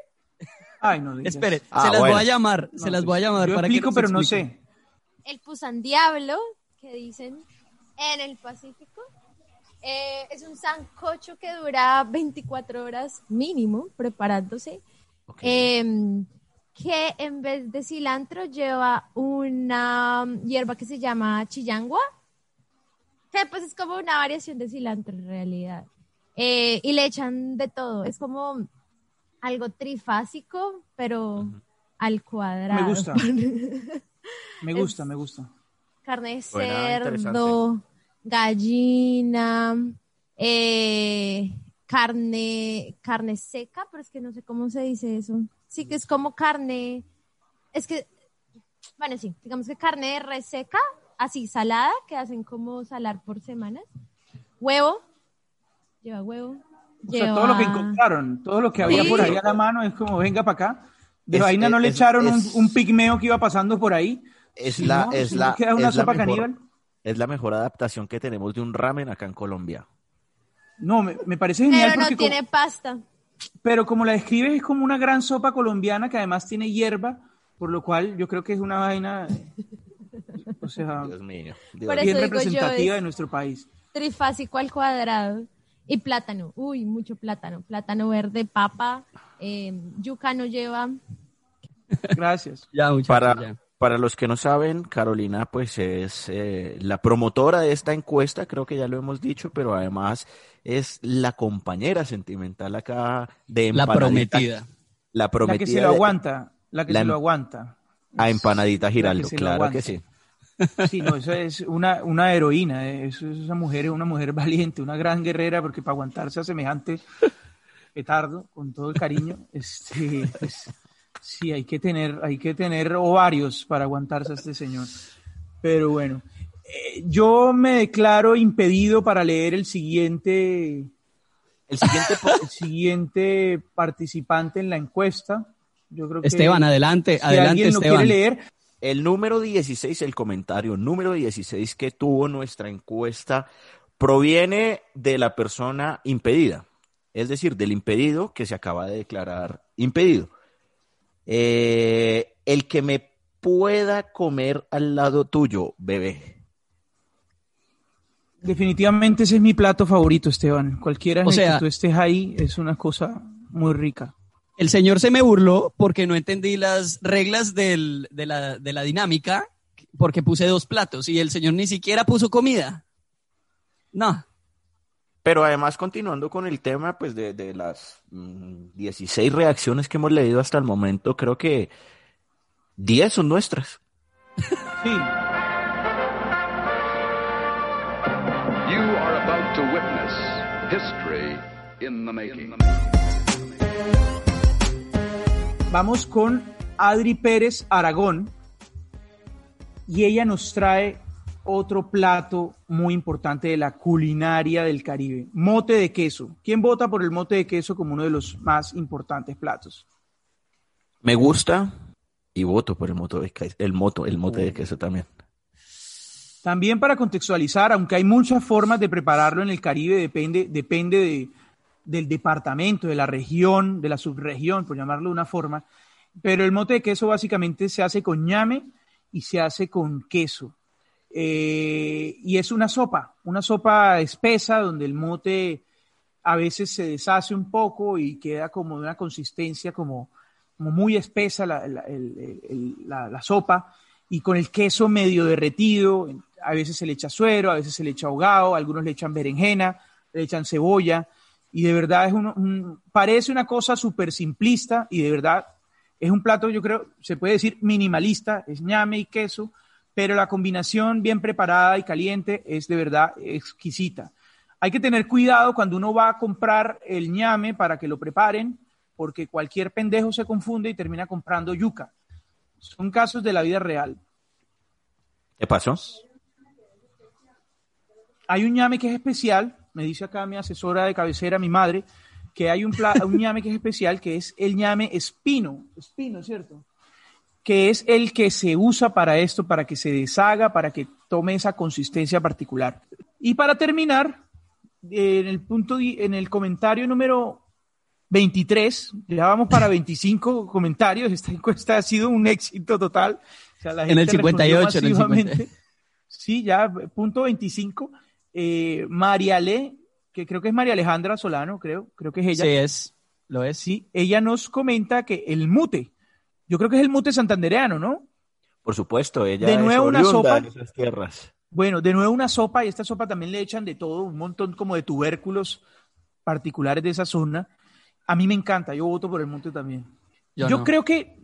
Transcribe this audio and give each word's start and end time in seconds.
Ay, 0.79 1.01
no 1.01 1.17
digas. 1.17 1.33
Espere, 1.33 1.61
Ah, 1.71 1.85
se 1.85 1.89
las 1.91 1.99
bueno. 1.99 2.13
voy 2.13 2.21
a 2.21 2.25
llamar, 2.25 2.69
No, 2.71 2.79
se 2.79 2.91
las 2.91 2.99
pues, 3.01 3.05
voy 3.05 3.17
a 3.17 3.21
llamar 3.21 3.49
Yo 3.49 3.55
para 3.55 3.67
explico, 3.67 3.89
que 3.89 3.95
pero 3.95 4.09
no 4.09 4.21
sé. 4.21 4.59
El 5.25 5.39
Pusandiablo, 5.39 6.35
que 6.79 6.93
dicen 6.93 7.43
en 7.97 8.21
el 8.21 8.37
Pacífico, 8.37 9.01
eh, 9.87 10.27
es 10.31 10.45
un 10.45 10.57
sancocho 10.57 11.37
que 11.37 11.53
dura 11.55 12.03
24 12.03 12.83
horas 12.83 13.23
mínimo 13.29 13.87
preparándose, 13.95 14.81
em, 15.41 16.25
que 16.73 17.15
en 17.17 17.41
vez 17.41 17.71
de 17.71 17.83
cilantro 17.83 18.43
lleva 18.43 19.09
una 19.13 20.25
hierba 20.43 20.75
que 20.75 20.83
se 20.85 20.99
llama 20.99 21.45
chillangua, 21.47 22.01
que 23.31 23.45
pues 23.45 23.63
es 23.63 23.73
como 23.73 23.95
una 23.95 24.17
variación 24.17 24.57
de 24.57 24.67
cilantro 24.67 25.15
en 25.15 25.25
realidad. 25.25 25.85
Eh, 26.35 26.81
y 26.83 26.91
le 26.91 27.05
echan 27.05 27.55
de 27.55 27.69
todo, 27.69 28.03
es 28.03 28.19
como 28.19 28.67
algo 29.39 29.69
trifásico, 29.69 30.83
pero 30.97 31.49
al 31.97 32.23
cuadrado. 32.23 32.81
Me 32.81 32.89
gusta. 32.89 33.13
Me 34.61 34.73
gusta, 34.73 35.05
me 35.05 35.15
gusta. 35.15 35.49
carne 36.01 36.35
de 36.35 36.41
cerdo, 36.41 37.81
gallina, 38.23 39.75
eh, 40.35 41.51
carne, 41.85 42.97
carne 43.01 43.37
seca, 43.37 43.87
pero 43.91 44.01
es 44.01 44.09
que 44.09 44.21
no 44.21 44.31
sé 44.31 44.43
cómo 44.43 44.69
se 44.69 44.81
dice 44.81 45.17
eso. 45.17 45.39
Sí 45.67 45.85
que 45.87 45.95
es 45.95 46.05
como 46.05 46.35
carne, 46.35 47.03
es 47.73 47.87
que, 47.87 48.07
bueno, 48.97 49.17
sí, 49.17 49.35
digamos 49.43 49.67
que 49.67 49.75
carne 49.75 50.13
de 50.13 50.19
res 50.19 50.45
seca, 50.45 50.79
así 51.17 51.47
salada, 51.47 51.91
que 52.07 52.15
hacen 52.15 52.43
como 52.43 52.83
salar 52.85 53.21
por 53.23 53.39
semanas. 53.41 53.83
Huevo, 54.59 55.01
lleva 56.01 56.23
huevo. 56.23 56.57
O 57.07 57.11
sea, 57.11 57.33
todo 57.33 57.47
lo 57.47 57.57
que 57.57 57.63
encontraron, 57.63 58.43
todo 58.43 58.59
lo 58.59 58.73
que 58.73 58.83
había 58.83 59.03
Sí. 59.03 59.09
por 59.09 59.21
ahí 59.21 59.35
a 59.35 59.41
la 59.43 59.53
mano 59.53 59.83
es 59.83 59.93
como, 59.93 60.17
venga 60.17 60.43
para 60.43 60.53
acá. 60.53 60.85
De 61.25 61.37
Es- 61.37 61.43
vaina 61.43 61.69
no 61.69 61.79
le 61.79 61.89
es- 61.89 61.95
echaron 61.95 62.27
un, 62.27 62.33
es- 62.39 62.55
un 62.55 62.73
pigmeo 62.73 63.19
que 63.19 63.27
iba 63.27 63.37
pasando 63.37 63.77
por 63.79 63.93
ahí. 63.93 64.21
Es 64.55 64.79
la, 64.79 65.05
no, 65.05 65.11
es 65.11 65.33
la, 65.33 65.53
queda 65.55 65.75
una 65.75 65.89
es 65.89 65.95
la 65.95 66.01
sopa 66.01 66.13
mejor, 66.13 66.25
caníbal. 66.25 66.59
Es 67.03 67.17
la 67.17 67.27
mejor 67.27 67.53
adaptación 67.53 68.07
que 68.07 68.19
tenemos 68.19 68.53
de 68.53 68.61
un 68.61 68.73
ramen 68.73 69.09
acá 69.09 69.25
en 69.25 69.33
Colombia. 69.33 69.87
No, 70.79 71.01
me, 71.03 71.17
me 71.25 71.37
parece 71.37 71.63
genial 71.65 71.89
Pero 71.91 71.95
no 72.01 72.05
porque 72.05 72.15
como- 72.17 72.29
tiene 72.29 72.43
pasta. 72.47 72.97
pero 73.61 73.85
como 73.85 74.05
la 74.05 74.11
describes 74.13 74.53
es 74.53 74.61
como 74.63 74.83
una 74.83 74.97
gran 74.97 75.21
sopa 75.21 75.51
colombiana 75.51 76.09
que 76.09 76.17
además 76.17 76.47
tiene 76.47 76.71
hierba, 76.71 77.19
por 77.57 77.69
lo 77.71 77.81
cual 77.83 78.17
yo 78.17 78.27
creo 78.27 78.43
que 78.43 78.53
es 78.53 78.59
una 78.59 78.77
vaina, 78.79 79.27
o 80.61 80.67
sea, 80.67 81.03
Dios 81.05 81.21
mío. 81.21 81.55
Dios 81.73 81.95
bien 82.01 82.17
representativa 82.19 82.93
es- 82.93 82.95
de 82.95 83.01
nuestro 83.01 83.27
país. 83.27 83.67
trifásico 83.93 84.57
al 84.59 84.71
cuadrado 84.71 85.43
y 85.87 85.97
plátano, 85.97 86.51
uy, 86.55 86.85
mucho 86.85 87.15
plátano, 87.15 87.61
plátano 87.61 88.09
verde, 88.09 88.45
papa, 88.45 89.03
eh, 89.39 89.73
yuca 89.99 90.33
no 90.33 90.45
lleva, 90.45 90.89
Gracias. 92.15 92.67
Ya, 92.73 92.91
muchachos, 92.91 93.07
Para, 93.07 93.41
ya. 93.41 93.55
Para 93.77 93.97
los 93.97 94.15
que 94.15 94.27
no 94.27 94.37
saben, 94.37 94.83
Carolina 94.83 95.45
pues 95.45 95.77
es 95.77 96.29
eh, 96.29 96.77
la 96.81 96.97
promotora 96.99 97.61
de 97.61 97.71
esta 97.71 97.93
encuesta, 97.93 98.45
creo 98.45 98.65
que 98.65 98.75
ya 98.77 98.87
lo 98.87 98.97
hemos 98.97 99.21
dicho, 99.21 99.51
pero 99.51 99.75
además 99.75 100.27
es 100.63 100.99
la 101.03 101.33
compañera 101.33 102.03
sentimental 102.05 102.75
acá 102.75 103.29
de 103.47 103.71
La 103.73 103.83
Empanadita. 103.83 103.97
prometida. 104.37 104.67
La 105.13 105.29
prometida. 105.31 105.53
La 105.53 105.59
que 105.59 105.67
se 105.71 105.81
lo 105.81 105.89
aguanta, 105.89 106.51
la 106.71 106.85
que 106.85 106.93
la 106.93 106.99
se 106.99 107.01
em- 107.03 107.07
lo 107.07 107.13
aguanta. 107.13 107.77
a 108.17 108.29
Empanadita 108.29 108.87
que 108.87 108.93
Giraldo, 108.93 109.29
claro 109.29 109.69
que 109.69 109.81
sí. 109.81 110.01
Sí, 110.89 111.01
no, 111.03 111.15
eso 111.15 111.33
es 111.33 111.61
una, 111.61 112.03
una 112.03 112.33
heroína, 112.33 112.87
eh, 112.89 113.05
es 113.07 113.21
esa 113.21 113.53
mujer 113.53 113.85
es 113.85 113.91
una 113.91 114.05
mujer 114.05 114.33
valiente, 114.33 114.81
una 114.81 114.97
gran 114.97 115.23
guerrera, 115.23 115.61
porque 115.61 115.83
para 115.83 115.93
aguantarse 115.93 116.39
a 116.39 116.43
semejante 116.43 116.99
petardo, 117.93 118.47
con 118.53 118.73
todo 118.73 118.89
el 118.89 118.95
cariño, 118.95 119.37
este, 119.53 120.27
pues, 120.39 120.69
sí, 121.21 121.51
hay 121.51 121.63
que 121.63 121.79
tener, 121.79 122.19
hay 122.23 122.37
que 122.37 122.53
tener 122.53 122.95
ovarios 122.95 123.65
para 123.65 123.85
aguantarse 123.85 124.31
a 124.31 124.35
este 124.35 124.53
señor. 124.53 124.87
Pero 125.61 125.89
bueno, 125.89 126.21
eh, 126.63 127.03
yo 127.05 127.53
me 127.53 127.73
declaro 127.73 128.35
impedido 128.35 129.03
para 129.03 129.23
leer 129.23 129.53
el 129.53 129.65
siguiente, 129.65 130.85
El 131.67 131.77
siguiente 131.77 132.13
el 132.41 132.49
siguiente 132.49 133.63
participante 133.73 134.59
en 134.59 134.69
la 134.69 134.77
encuesta. 134.77 135.53
Yo 135.89 136.09
creo 136.09 136.21
que 136.21 136.27
Esteban, 136.27 136.63
adelante, 136.63 137.17
si 137.17 137.25
adelante, 137.25 137.49
alguien 137.49 137.73
lo 137.73 137.79
Esteban. 137.79 138.05
quiere 138.05 138.19
leer, 138.19 138.39
El 138.81 139.03
número 139.03 139.39
16, 139.39 140.01
el 140.01 140.15
comentario 140.15 140.77
número 140.77 141.13
16 141.13 141.75
que 141.75 141.91
tuvo 141.91 142.27
nuestra 142.27 142.69
encuesta 142.69 143.47
proviene 143.97 144.81
de 144.93 145.17
la 145.17 145.35
persona 145.35 146.01
impedida, 146.03 146.65
es 147.13 147.29
decir, 147.29 147.55
del 147.55 147.71
impedido 147.71 148.33
que 148.33 148.45
se 148.45 148.53
acaba 148.53 148.87
de 148.87 148.97
declarar 148.97 149.63
impedido. 149.75 150.29
Eh, 151.29 152.33
el 152.45 152.67
que 152.67 152.81
me 152.81 153.11
pueda 153.41 154.11
comer 154.13 154.65
al 154.71 154.95
lado 154.95 155.25
tuyo, 155.25 155.75
bebé. 155.77 156.37
Definitivamente 158.41 159.23
ese 159.23 159.35
es 159.35 159.41
mi 159.41 159.53
plato 159.53 159.85
favorito, 159.85 160.29
Esteban. 160.29 160.79
Cualquiera 160.79 161.21
en 161.21 161.27
el 161.27 161.33
que 161.53 161.59
tú 161.59 161.65
estés 161.65 161.95
ahí 161.95 162.35
es 162.39 162.57
una 162.57 162.75
cosa 162.75 163.21
muy 163.49 163.73
rica. 163.73 164.15
El 164.57 164.69
señor 164.69 164.99
se 164.99 165.11
me 165.11 165.21
burló 165.21 165.73
porque 165.77 166.07
no 166.07 166.15
entendí 166.15 166.55
las 166.57 166.99
reglas 167.01 167.53
del- 167.53 168.07
de, 168.11 168.25
la, 168.25 168.57
de 168.57 168.73
la 168.73 168.83
dinámica, 168.83 169.45
porque 169.97 170.23
puse 170.23 170.45
dos 170.47 170.65
platos 170.65 171.09
y 171.09 171.19
el 171.19 171.29
señor 171.29 171.53
ni 171.55 171.67
siquiera 171.67 172.05
puso 172.05 172.29
comida. 172.29 172.85
No, 173.91 174.23
Pero 175.27 175.43
además, 175.43 175.77
continuando 175.77 176.29
con 176.29 176.47
el 176.47 176.61
tema, 176.61 176.97
pues 176.97 177.13
de, 177.13 177.33
de 177.33 177.53
las 177.53 178.01
mm, 178.11 178.67
16 178.75 179.33
reacciones 179.33 179.89
que 179.89 179.97
hemos 179.97 180.13
leído 180.13 180.39
hasta 180.39 180.57
el 180.57 180.63
momento, 180.63 181.17
creo 181.17 181.37
que 181.37 181.69
10 182.77 183.11
son 183.11 183.27
nuestras. 183.27 183.81
Sí, 184.37 184.89
You 188.69 188.79
are 188.79 189.17
about 189.17 189.53
to 189.57 189.63
witness 189.73 190.13
history 190.71 191.37
in 191.85 192.05
the 192.05 192.13
making. 192.13 192.55
vamos 195.73 196.05
con 196.05 196.41
Adri 196.77 197.15
Pérez 197.15 197.65
Aragón 197.69 198.29
y 199.89 200.05
ella 200.05 200.23
nos 200.23 200.53
trae 200.53 200.97
otro 201.47 201.89
plato 201.89 202.53
muy 202.67 202.93
importante 202.93 203.47
de 203.47 203.57
la 203.57 203.71
culinaria 203.71 204.63
del 204.63 204.83
Caribe, 204.83 205.27
mote 205.33 205.73
de 205.73 205.91
queso. 205.91 206.35
¿Quién 206.43 206.61
vota 206.61 206.87
por 206.87 207.01
el 207.03 207.11
mote 207.11 207.35
de 207.35 207.47
queso 207.47 207.75
como 207.75 207.93
uno 207.93 208.03
de 208.03 208.09
los 208.09 208.37
más 208.39 208.73
importantes 208.73 209.35
platos? 209.35 209.87
Me 211.01 211.15
gusta 211.15 211.73
y 212.33 212.43
voto 212.43 212.75
por 212.75 212.89
el 212.89 212.95
moto 212.95 213.19
de 213.19 213.29
queso, 213.31 213.55
el 213.57 213.73
moto, 213.73 214.05
el 214.05 214.17
mote 214.17 214.41
de 214.41 214.53
queso 214.53 214.77
también. 214.77 215.05
También 216.43 216.79
para 216.79 216.95
contextualizar, 216.95 217.71
aunque 217.71 217.95
hay 217.95 218.03
muchas 218.03 218.43
formas 218.43 218.79
de 218.79 218.87
prepararlo 218.89 219.41
en 219.41 219.49
el 219.49 219.59
Caribe, 219.59 219.95
depende, 219.95 220.47
depende 220.49 220.97
de- 220.97 221.29
del 221.83 222.07
departamento, 222.07 222.87
de 222.87 222.95
la 222.95 223.05
región, 223.05 223.81
de 223.81 223.89
la 223.89 223.97
subregión, 223.97 224.65
por 224.65 224.77
llamarlo 224.77 225.09
de 225.09 225.13
una 225.13 225.25
forma. 225.25 225.63
Pero 226.21 226.43
el 226.43 226.51
mote 226.51 226.75
de 226.75 226.81
queso 226.81 227.07
básicamente 227.07 227.69
se 227.69 227.83
hace 227.83 228.03
con 228.03 228.25
ñame 228.25 228.63
y 229.11 229.21
se 229.21 229.39
hace 229.39 229.69
con 229.69 230.03
queso. 230.09 230.53
Eh, 231.09 232.17
y 232.23 232.37
es 232.37 232.51
una 232.51 232.67
sopa, 232.67 233.15
una 233.23 233.41
sopa 233.41 233.99
espesa 234.01 234.59
donde 234.59 234.85
el 234.85 234.93
mote 234.93 235.63
a 236.23 236.35
veces 236.35 236.69
se 236.71 236.83
deshace 236.85 237.33
un 237.33 237.49
poco 237.49 237.97
y 237.97 238.19
queda 238.19 238.49
como 238.49 238.75
de 238.75 238.81
una 238.83 238.95
consistencia 238.95 239.71
como, 239.71 240.09
muy 240.57 240.97
espesa 240.97 241.45
la, 241.45 243.21
sopa 243.21 243.73
y 244.09 244.21
con 244.21 244.37
el 244.37 244.49
queso 244.49 244.89
medio 244.89 245.25
derretido. 245.25 246.09
A 246.43 246.51
veces 246.53 246.75
se 246.75 246.85
le 246.85 246.93
echa 246.93 247.09
suero, 247.09 247.51
a 247.51 247.55
veces 247.55 247.73
se 247.73 247.83
le 247.83 247.91
echa 247.91 248.07
ahogado, 248.07 248.55
algunos 248.55 248.83
le 248.83 248.91
echan 248.91 249.13
berenjena, 249.13 249.79
le 250.13 250.23
echan 250.23 250.45
cebolla 250.45 251.07
y 251.51 251.63
de 251.63 251.73
verdad 251.73 252.07
es 252.07 252.13
un- 252.13 252.81
parece 252.91 253.31
una 253.31 253.45
cosa 253.45 253.75
súper 253.75 254.11
simplista 254.11 254.87
y 254.89 255.01
de 255.01 255.11
verdad 255.11 255.45
Es 255.99 256.11
un 256.11 256.21
plato, 256.21 256.49
yo 256.49 256.61
creo, 256.61 256.89
se 257.01 257.17
puede 257.17 257.33
decir 257.33 257.57
minimalista, 257.61 258.43
es 258.45 258.61
ñame 258.61 258.99
y 258.99 259.05
queso, 259.05 259.51
pero 259.97 260.13
la 260.13 260.27
combinación 260.27 261.01
bien 261.01 261.19
preparada 261.21 261.75
y 261.79 261.81
caliente 261.81 262.43
es 262.45 262.67
de 262.67 262.75
verdad 262.75 263.13
exquisita. 263.17 264.11
Hay 264.59 264.69
que 264.69 264.79
tener 264.79 265.07
cuidado 265.07 265.55
cuando 265.55 265.75
uno 265.75 265.91
va 265.91 266.07
a 266.07 266.19
comprar 266.19 266.79
el 266.85 267.11
ñame 267.11 267.55
para 267.55 267.79
que 267.79 267.87
lo 267.87 267.97
preparen, 267.97 268.59
porque 268.95 269.25
cualquier 269.25 269.71
pendejo 269.71 270.11
se 270.11 270.23
confunde 270.23 270.69
y 270.69 270.75
termina 270.75 271.07
comprando 271.07 271.55
yuca. 271.55 271.91
Son 272.59 272.91
casos 272.91 273.23
de 273.23 273.33
la 273.33 273.41
vida 273.41 273.57
real. 273.57 273.97
¿Qué 275.39 275.47
pasó? 275.47 275.73
Hay 278.27 278.45
un 278.45 278.53
ñame 278.53 278.77
que 278.77 278.89
es 278.89 278.93
especial, 278.93 279.57
me 279.73 279.83
dice 279.83 280.05
acá 280.05 280.27
mi 280.27 280.37
asesora 280.37 280.85
de 280.85 280.93
cabecera, 280.93 281.39
mi 281.39 281.49
madre, 281.49 281.83
que 282.35 282.51
hay 282.51 282.63
un, 282.63 282.71
un 283.03 283.17
ñame 283.17 283.41
que 283.41 283.49
es 283.49 283.55
especial, 283.55 283.99
que 283.99 284.15
es 284.15 284.35
el 284.37 284.55
ñame 284.55 284.91
espino, 284.93 285.65
espino, 285.75 286.21
¿cierto? 286.21 286.63
Que 287.47 287.69
es 287.69 287.85
el 287.87 288.11
que 288.11 288.29
se 288.29 288.57
usa 288.57 288.93
para 288.93 289.19
esto, 289.19 289.47
para 289.47 289.65
que 289.65 289.77
se 289.77 289.89
deshaga, 289.89 290.51
para 290.51 290.71
que 290.71 290.85
tome 291.07 291.33
esa 291.33 291.53
consistencia 291.53 292.19
particular. 292.19 292.81
Y 293.21 293.35
para 293.35 293.55
terminar, 293.55 294.25
en 294.91 295.27
el 295.27 295.39
punto, 295.39 295.77
en 295.79 296.13
el 296.13 296.29
comentario 296.29 296.85
número 296.87 297.41
23, 298.09 298.91
ya 299.07 299.27
vamos 299.27 299.47
para 299.47 299.69
25 299.69 300.45
comentarios, 300.51 301.09
esta 301.09 301.31
encuesta 301.31 301.77
ha 301.77 301.81
sido 301.81 302.09
un 302.09 302.27
éxito 302.27 302.77
total. 302.77 303.21
O 303.59 303.61
sea, 303.61 303.71
la 303.71 303.83
En 303.83 303.91
el 303.91 304.09
gente 304.09 304.23
respondió 304.23 304.57
58, 304.69 304.77
en 304.79 304.83
el 304.83 304.91
masivamente. 304.91 305.31
50. 305.37 305.61
Sí, 306.09 306.43
ya, 306.43 306.69
punto 306.93 307.21
25. 307.21 307.91
Eh, 308.33 308.85
María 308.89 309.39
Le, 309.39 309.73
que 310.11 310.25
creo 310.25 310.41
que 310.41 310.49
es 310.49 310.53
María 310.53 310.73
Alejandra 310.73 311.15
Solano, 311.15 311.59
creo, 311.59 311.91
creo 311.95 312.11
que 312.11 312.19
es 312.19 312.27
ella. 312.27 312.43
Sí, 312.43 312.49
es, 312.49 312.95
lo 313.29 313.45
es. 313.45 313.57
Sí, 313.57 313.87
ella 313.93 314.19
nos 314.19 314.49
comenta 314.49 315.03
que 315.03 315.23
el 315.27 315.47
mute, 315.47 315.93
yo 316.47 316.57
creo 316.57 316.69
que 316.69 316.77
es 316.77 316.81
el 316.81 316.89
mute 316.89 317.11
santandereano, 317.11 317.79
¿no? 317.79 318.03
Por 318.63 318.75
supuesto, 318.75 319.25
ella 319.25 319.47
De 319.47 319.57
nuevo 319.57 319.85
es 319.85 319.89
una 319.89 320.03
sopa. 320.03 320.41
de 320.41 320.49
esas 320.49 320.73
tierras. 320.73 321.33
Bueno, 321.49 321.81
de 321.81 321.93
nuevo 321.93 322.11
una 322.11 322.27
sopa, 322.27 322.65
y 322.65 322.67
esta 322.67 322.83
sopa 322.83 323.07
también 323.07 323.31
le 323.31 323.39
echan 323.39 323.63
de 323.63 323.75
todo, 323.75 324.03
un 324.03 324.17
montón 324.17 324.53
como 324.53 324.75
de 324.75 324.83
tubérculos 324.83 325.63
particulares 326.23 326.83
de 326.83 326.89
esa 326.89 327.05
zona. 327.05 327.47
A 328.05 328.15
mí 328.15 328.27
me 328.27 328.33
encanta, 328.33 328.75
yo 328.75 328.85
voto 328.85 329.09
por 329.09 329.21
el 329.21 329.27
mute 329.27 329.51
también. 329.51 329.85
Yo 330.35 330.49
Yo, 330.49 330.57
no. 330.57 330.63
creo 330.63 330.83
que, 330.83 331.17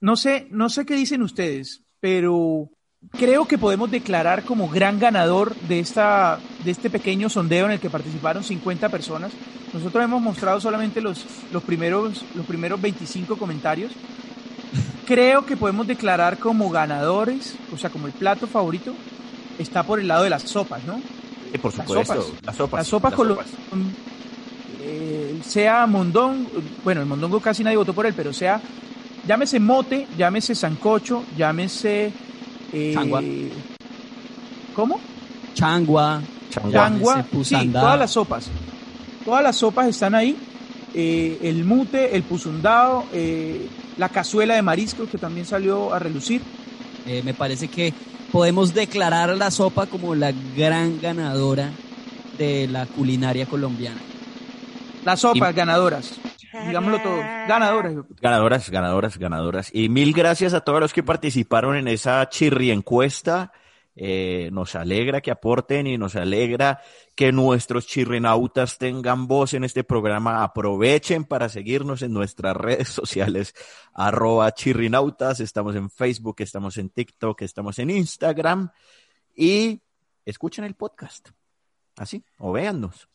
no 0.00 0.16
sé, 0.16 0.46
no 0.50 0.68
sé 0.68 0.86
qué 0.86 0.94
dicen 0.94 1.22
ustedes, 1.22 1.84
pero 1.98 2.70
creo 3.10 3.46
que 3.46 3.58
podemos 3.58 3.90
declarar 3.90 4.44
como 4.44 4.68
gran 4.68 4.98
ganador 4.98 5.54
de, 5.68 5.80
esta, 5.80 6.38
de 6.64 6.70
este 6.70 6.88
pequeño 6.90 7.28
sondeo 7.28 7.66
en 7.66 7.72
el 7.72 7.80
que 7.80 7.90
participaron 7.90 8.44
50 8.44 8.88
personas. 8.88 9.32
Nosotros 9.72 10.04
hemos 10.04 10.22
mostrado 10.22 10.60
solamente 10.60 11.00
los, 11.00 11.26
los, 11.52 11.62
primeros, 11.64 12.24
los 12.34 12.46
primeros 12.46 12.80
25 12.80 13.36
comentarios. 13.36 13.92
Creo 15.04 15.44
que 15.44 15.56
podemos 15.56 15.86
declarar 15.86 16.38
como 16.38 16.70
ganadores, 16.70 17.56
o 17.70 17.76
sea, 17.76 17.90
como 17.90 18.06
el 18.06 18.12
plato 18.12 18.46
favorito, 18.46 18.94
está 19.58 19.84
por 19.84 20.00
el 20.00 20.08
lado 20.08 20.24
de 20.24 20.30
las 20.30 20.42
sopas, 20.42 20.82
¿no? 20.84 21.00
Sí, 21.42 21.58
por 21.58 21.76
Las 21.76 21.86
supuesto. 21.86 22.14
sopas. 22.22 22.42
Las 22.46 22.56
sopas. 22.56 22.78
Las 22.80 22.86
sopas 22.88 23.10
las 23.12 23.16
con 23.18 23.28
lo- 23.28 23.34
sopas. 23.34 23.50
eh, 24.80 25.40
sea 25.42 25.86
mondongo, 25.86 26.50
bueno, 26.82 27.00
el 27.02 27.06
mondongo 27.06 27.40
casi 27.40 27.62
nadie 27.62 27.76
votó 27.76 27.92
por 27.94 28.06
él, 28.06 28.14
pero 28.14 28.32
sea, 28.32 28.60
llámese 29.26 29.60
mote, 29.60 30.08
llámese 30.16 30.54
sancocho, 30.54 31.22
llámese... 31.36 32.12
eh, 32.72 32.92
Changua. 32.94 33.22
¿Cómo? 34.72 35.00
Changua, 35.54 36.22
Changua. 36.50 37.24
Sí, 37.44 37.68
todas 37.72 37.98
las 37.98 38.10
sopas. 38.10 38.50
Todas 39.24 39.42
las 39.42 39.56
sopas 39.56 39.88
están 39.88 40.14
ahí. 40.14 40.36
Eh, 40.92 41.38
el 41.42 41.64
mute, 41.64 42.14
el 42.16 42.22
pusundao, 42.22 43.04
eh, 43.12 43.68
la 43.96 44.08
cazuela 44.08 44.54
de 44.54 44.62
mariscos 44.62 45.08
que 45.08 45.18
también 45.18 45.46
salió 45.46 45.92
a 45.92 45.98
relucir. 45.98 46.42
Eh, 47.06 47.22
me 47.24 47.34
parece 47.34 47.68
que 47.68 47.92
podemos 48.32 48.74
declarar 48.74 49.30
a 49.30 49.34
la 49.34 49.50
sopa 49.50 49.86
como 49.86 50.14
la 50.14 50.32
gran 50.56 51.00
ganadora 51.00 51.70
de 52.38 52.66
la 52.68 52.86
culinaria 52.86 53.46
colombiana. 53.46 54.00
Las 55.04 55.20
sopas 55.20 55.54
ganadoras. 55.54 56.18
Digámoslo 56.66 57.00
todo. 57.00 57.18
Ganadoras. 57.48 57.94
Ganadoras, 58.20 58.70
ganadoras, 58.70 59.18
ganadoras. 59.18 59.70
Y 59.72 59.88
mil 59.88 60.12
gracias 60.12 60.54
a 60.54 60.60
todos 60.60 60.80
los 60.80 60.92
que 60.92 61.02
participaron 61.02 61.76
en 61.76 61.88
esa 61.88 62.28
chirri 62.28 62.70
encuesta. 62.70 63.52
Eh, 63.96 64.50
nos 64.52 64.74
alegra 64.74 65.20
que 65.20 65.30
aporten 65.30 65.86
y 65.86 65.96
nos 65.96 66.16
alegra 66.16 66.80
que 67.14 67.30
nuestros 67.30 67.86
chirrinautas 67.86 68.76
tengan 68.78 69.28
voz 69.28 69.54
en 69.54 69.64
este 69.64 69.84
programa. 69.84 70.42
Aprovechen 70.42 71.24
para 71.24 71.48
seguirnos 71.48 72.02
en 72.02 72.12
nuestras 72.12 72.56
redes 72.56 72.88
sociales, 72.88 73.54
arroba 73.92 74.52
chirrinautas. 74.52 75.40
Estamos 75.40 75.76
en 75.76 75.90
Facebook, 75.90 76.36
estamos 76.38 76.76
en 76.78 76.90
TikTok, 76.90 77.42
estamos 77.42 77.78
en 77.78 77.90
Instagram 77.90 78.70
y 79.34 79.80
escuchen 80.24 80.64
el 80.64 80.74
podcast. 80.74 81.28
Así, 81.96 82.24
o 82.38 82.52
véannos. 82.52 83.08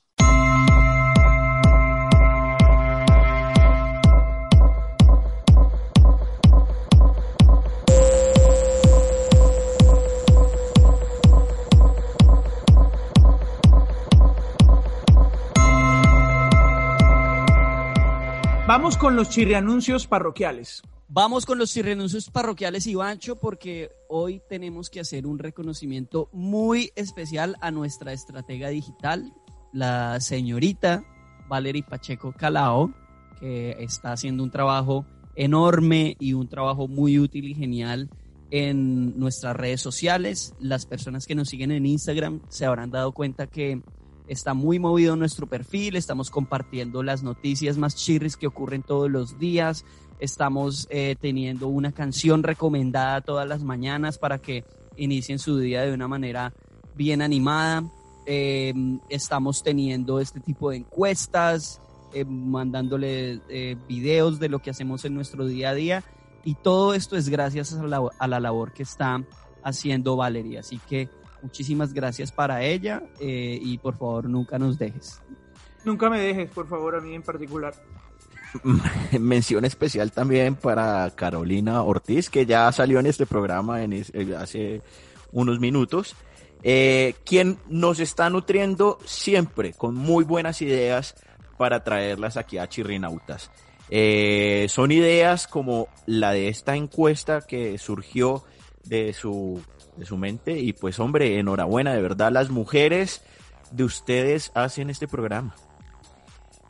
Vamos 18.69 18.97
con 18.97 19.15
los 19.15 19.29
chirrianuncios 19.31 20.05
parroquiales. 20.05 20.83
Vamos 21.07 21.47
con 21.47 21.57
los 21.57 21.75
renuncios 21.75 22.29
parroquiales, 22.29 22.85
Ivancho, 22.85 23.35
porque 23.37 23.89
hoy 24.07 24.43
tenemos 24.47 24.91
que 24.91 24.99
hacer 24.99 25.25
un 25.25 25.39
reconocimiento 25.39 26.29
muy 26.33 26.91
especial 26.95 27.55
a 27.61 27.71
nuestra 27.71 28.13
estratega 28.13 28.69
digital, 28.69 29.33
la 29.73 30.19
señorita 30.19 31.03
Valerie 31.47 31.81
Pacheco 31.81 32.31
Calao, 32.31 32.93
que 33.39 33.71
está 33.79 34.11
haciendo 34.11 34.43
un 34.43 34.51
trabajo 34.51 35.03
enorme 35.35 36.15
y 36.19 36.33
un 36.33 36.47
trabajo 36.47 36.87
muy 36.87 37.17
útil 37.17 37.45
y 37.45 37.55
genial 37.55 38.11
en 38.51 39.17
nuestras 39.19 39.55
redes 39.55 39.81
sociales. 39.81 40.53
Las 40.59 40.85
personas 40.85 41.25
que 41.25 41.33
nos 41.33 41.49
siguen 41.49 41.71
en 41.71 41.87
Instagram 41.87 42.41
se 42.49 42.67
habrán 42.67 42.91
dado 42.91 43.13
cuenta 43.13 43.47
que 43.47 43.81
está 44.29 44.53
muy 44.53 44.79
movido 44.79 45.15
nuestro 45.15 45.47
perfil, 45.47 45.95
estamos 45.97 46.29
compartiendo 46.29 47.03
las 47.03 47.23
noticias 47.23 47.77
más 47.77 47.95
chirris 47.95 48.37
que 48.37 48.47
ocurren 48.47 48.83
todos 48.83 49.11
los 49.11 49.37
días, 49.39 49.83
estamos 50.19 50.87
eh, 50.89 51.15
teniendo 51.19 51.67
una 51.67 51.91
canción 51.91 52.43
recomendada 52.43 53.21
todas 53.21 53.47
las 53.47 53.63
mañanas 53.63 54.17
para 54.17 54.37
que 54.37 54.63
inicien 54.95 55.39
su 55.39 55.57
día 55.57 55.81
de 55.81 55.93
una 55.93 56.07
manera 56.07 56.53
bien 56.95 57.21
animada. 57.21 57.83
Eh, 58.25 58.73
estamos 59.09 59.63
teniendo 59.63 60.19
este 60.19 60.39
tipo 60.39 60.69
de 60.69 60.77
encuestas, 60.77 61.81
eh, 62.13 62.25
mandándole 62.25 63.39
eh, 63.49 63.75
videos 63.87 64.39
de 64.39 64.49
lo 64.49 64.59
que 64.59 64.69
hacemos 64.69 65.05
en 65.05 65.15
nuestro 65.15 65.45
día 65.45 65.69
a 65.69 65.73
día 65.73 66.03
y 66.43 66.55
todo 66.55 66.93
esto 66.93 67.17
es 67.17 67.29
gracias 67.29 67.73
a 67.73 67.83
la, 67.83 68.01
a 68.17 68.27
la 68.27 68.39
labor 68.39 68.73
que 68.73 68.83
está 68.83 69.23
haciendo 69.63 70.15
Valeria. 70.15 70.61
Así 70.61 70.79
que 70.89 71.09
muchísimas 71.41 71.93
gracias 71.93 72.31
para 72.31 72.63
ella 72.63 73.03
eh, 73.19 73.59
y 73.61 73.77
por 73.77 73.97
favor 73.97 74.29
nunca 74.29 74.57
nos 74.59 74.77
dejes. 74.77 75.21
Nunca 75.85 76.09
me 76.09 76.19
dejes, 76.19 76.49
por 76.51 76.67
favor, 76.67 76.95
a 76.95 77.01
mí 77.01 77.15
en 77.15 77.21
particular. 77.21 77.73
Mención 79.19 79.65
especial 79.65 80.11
también 80.11 80.55
para 80.55 81.09
Carolina 81.15 81.83
Ortiz, 81.83 82.29
que 82.29 82.45
ya 82.45 82.71
salió 82.71 82.99
en 82.99 83.05
este 83.05 83.25
programa 83.25 83.83
en 83.83 83.93
es- 83.93 84.11
eh, 84.13 84.35
hace 84.37 84.81
unos 85.31 85.59
minutos, 85.59 86.15
eh, 86.63 87.15
quien 87.25 87.57
nos 87.67 87.99
está 87.99 88.29
nutriendo 88.29 88.97
siempre 89.05 89.73
con 89.73 89.95
muy 89.95 90.23
buenas 90.23 90.61
ideas 90.61 91.15
para 91.57 91.83
traerlas 91.83 92.37
aquí 92.37 92.57
a 92.57 92.67
Chirrinautas. 92.67 93.51
Eh, 93.91 94.67
son 94.69 94.91
ideas 94.91 95.47
como 95.47 95.87
la 96.05 96.31
de 96.31 96.47
esta 96.47 96.75
encuesta 96.75 97.41
que 97.41 97.77
surgió 97.77 98.43
de 98.83 99.13
su, 99.13 99.61
de 99.99 100.05
su 100.05 100.17
mente 100.17 100.57
y 100.57 100.73
pues 100.73 100.99
hombre, 100.99 101.37
enhorabuena, 101.37 101.93
de 101.93 102.01
verdad 102.01 102.31
las 102.31 102.49
mujeres 102.49 103.21
de 103.71 103.83
ustedes 103.83 104.51
hacen 104.55 104.89
este 104.89 105.07
programa. 105.07 105.53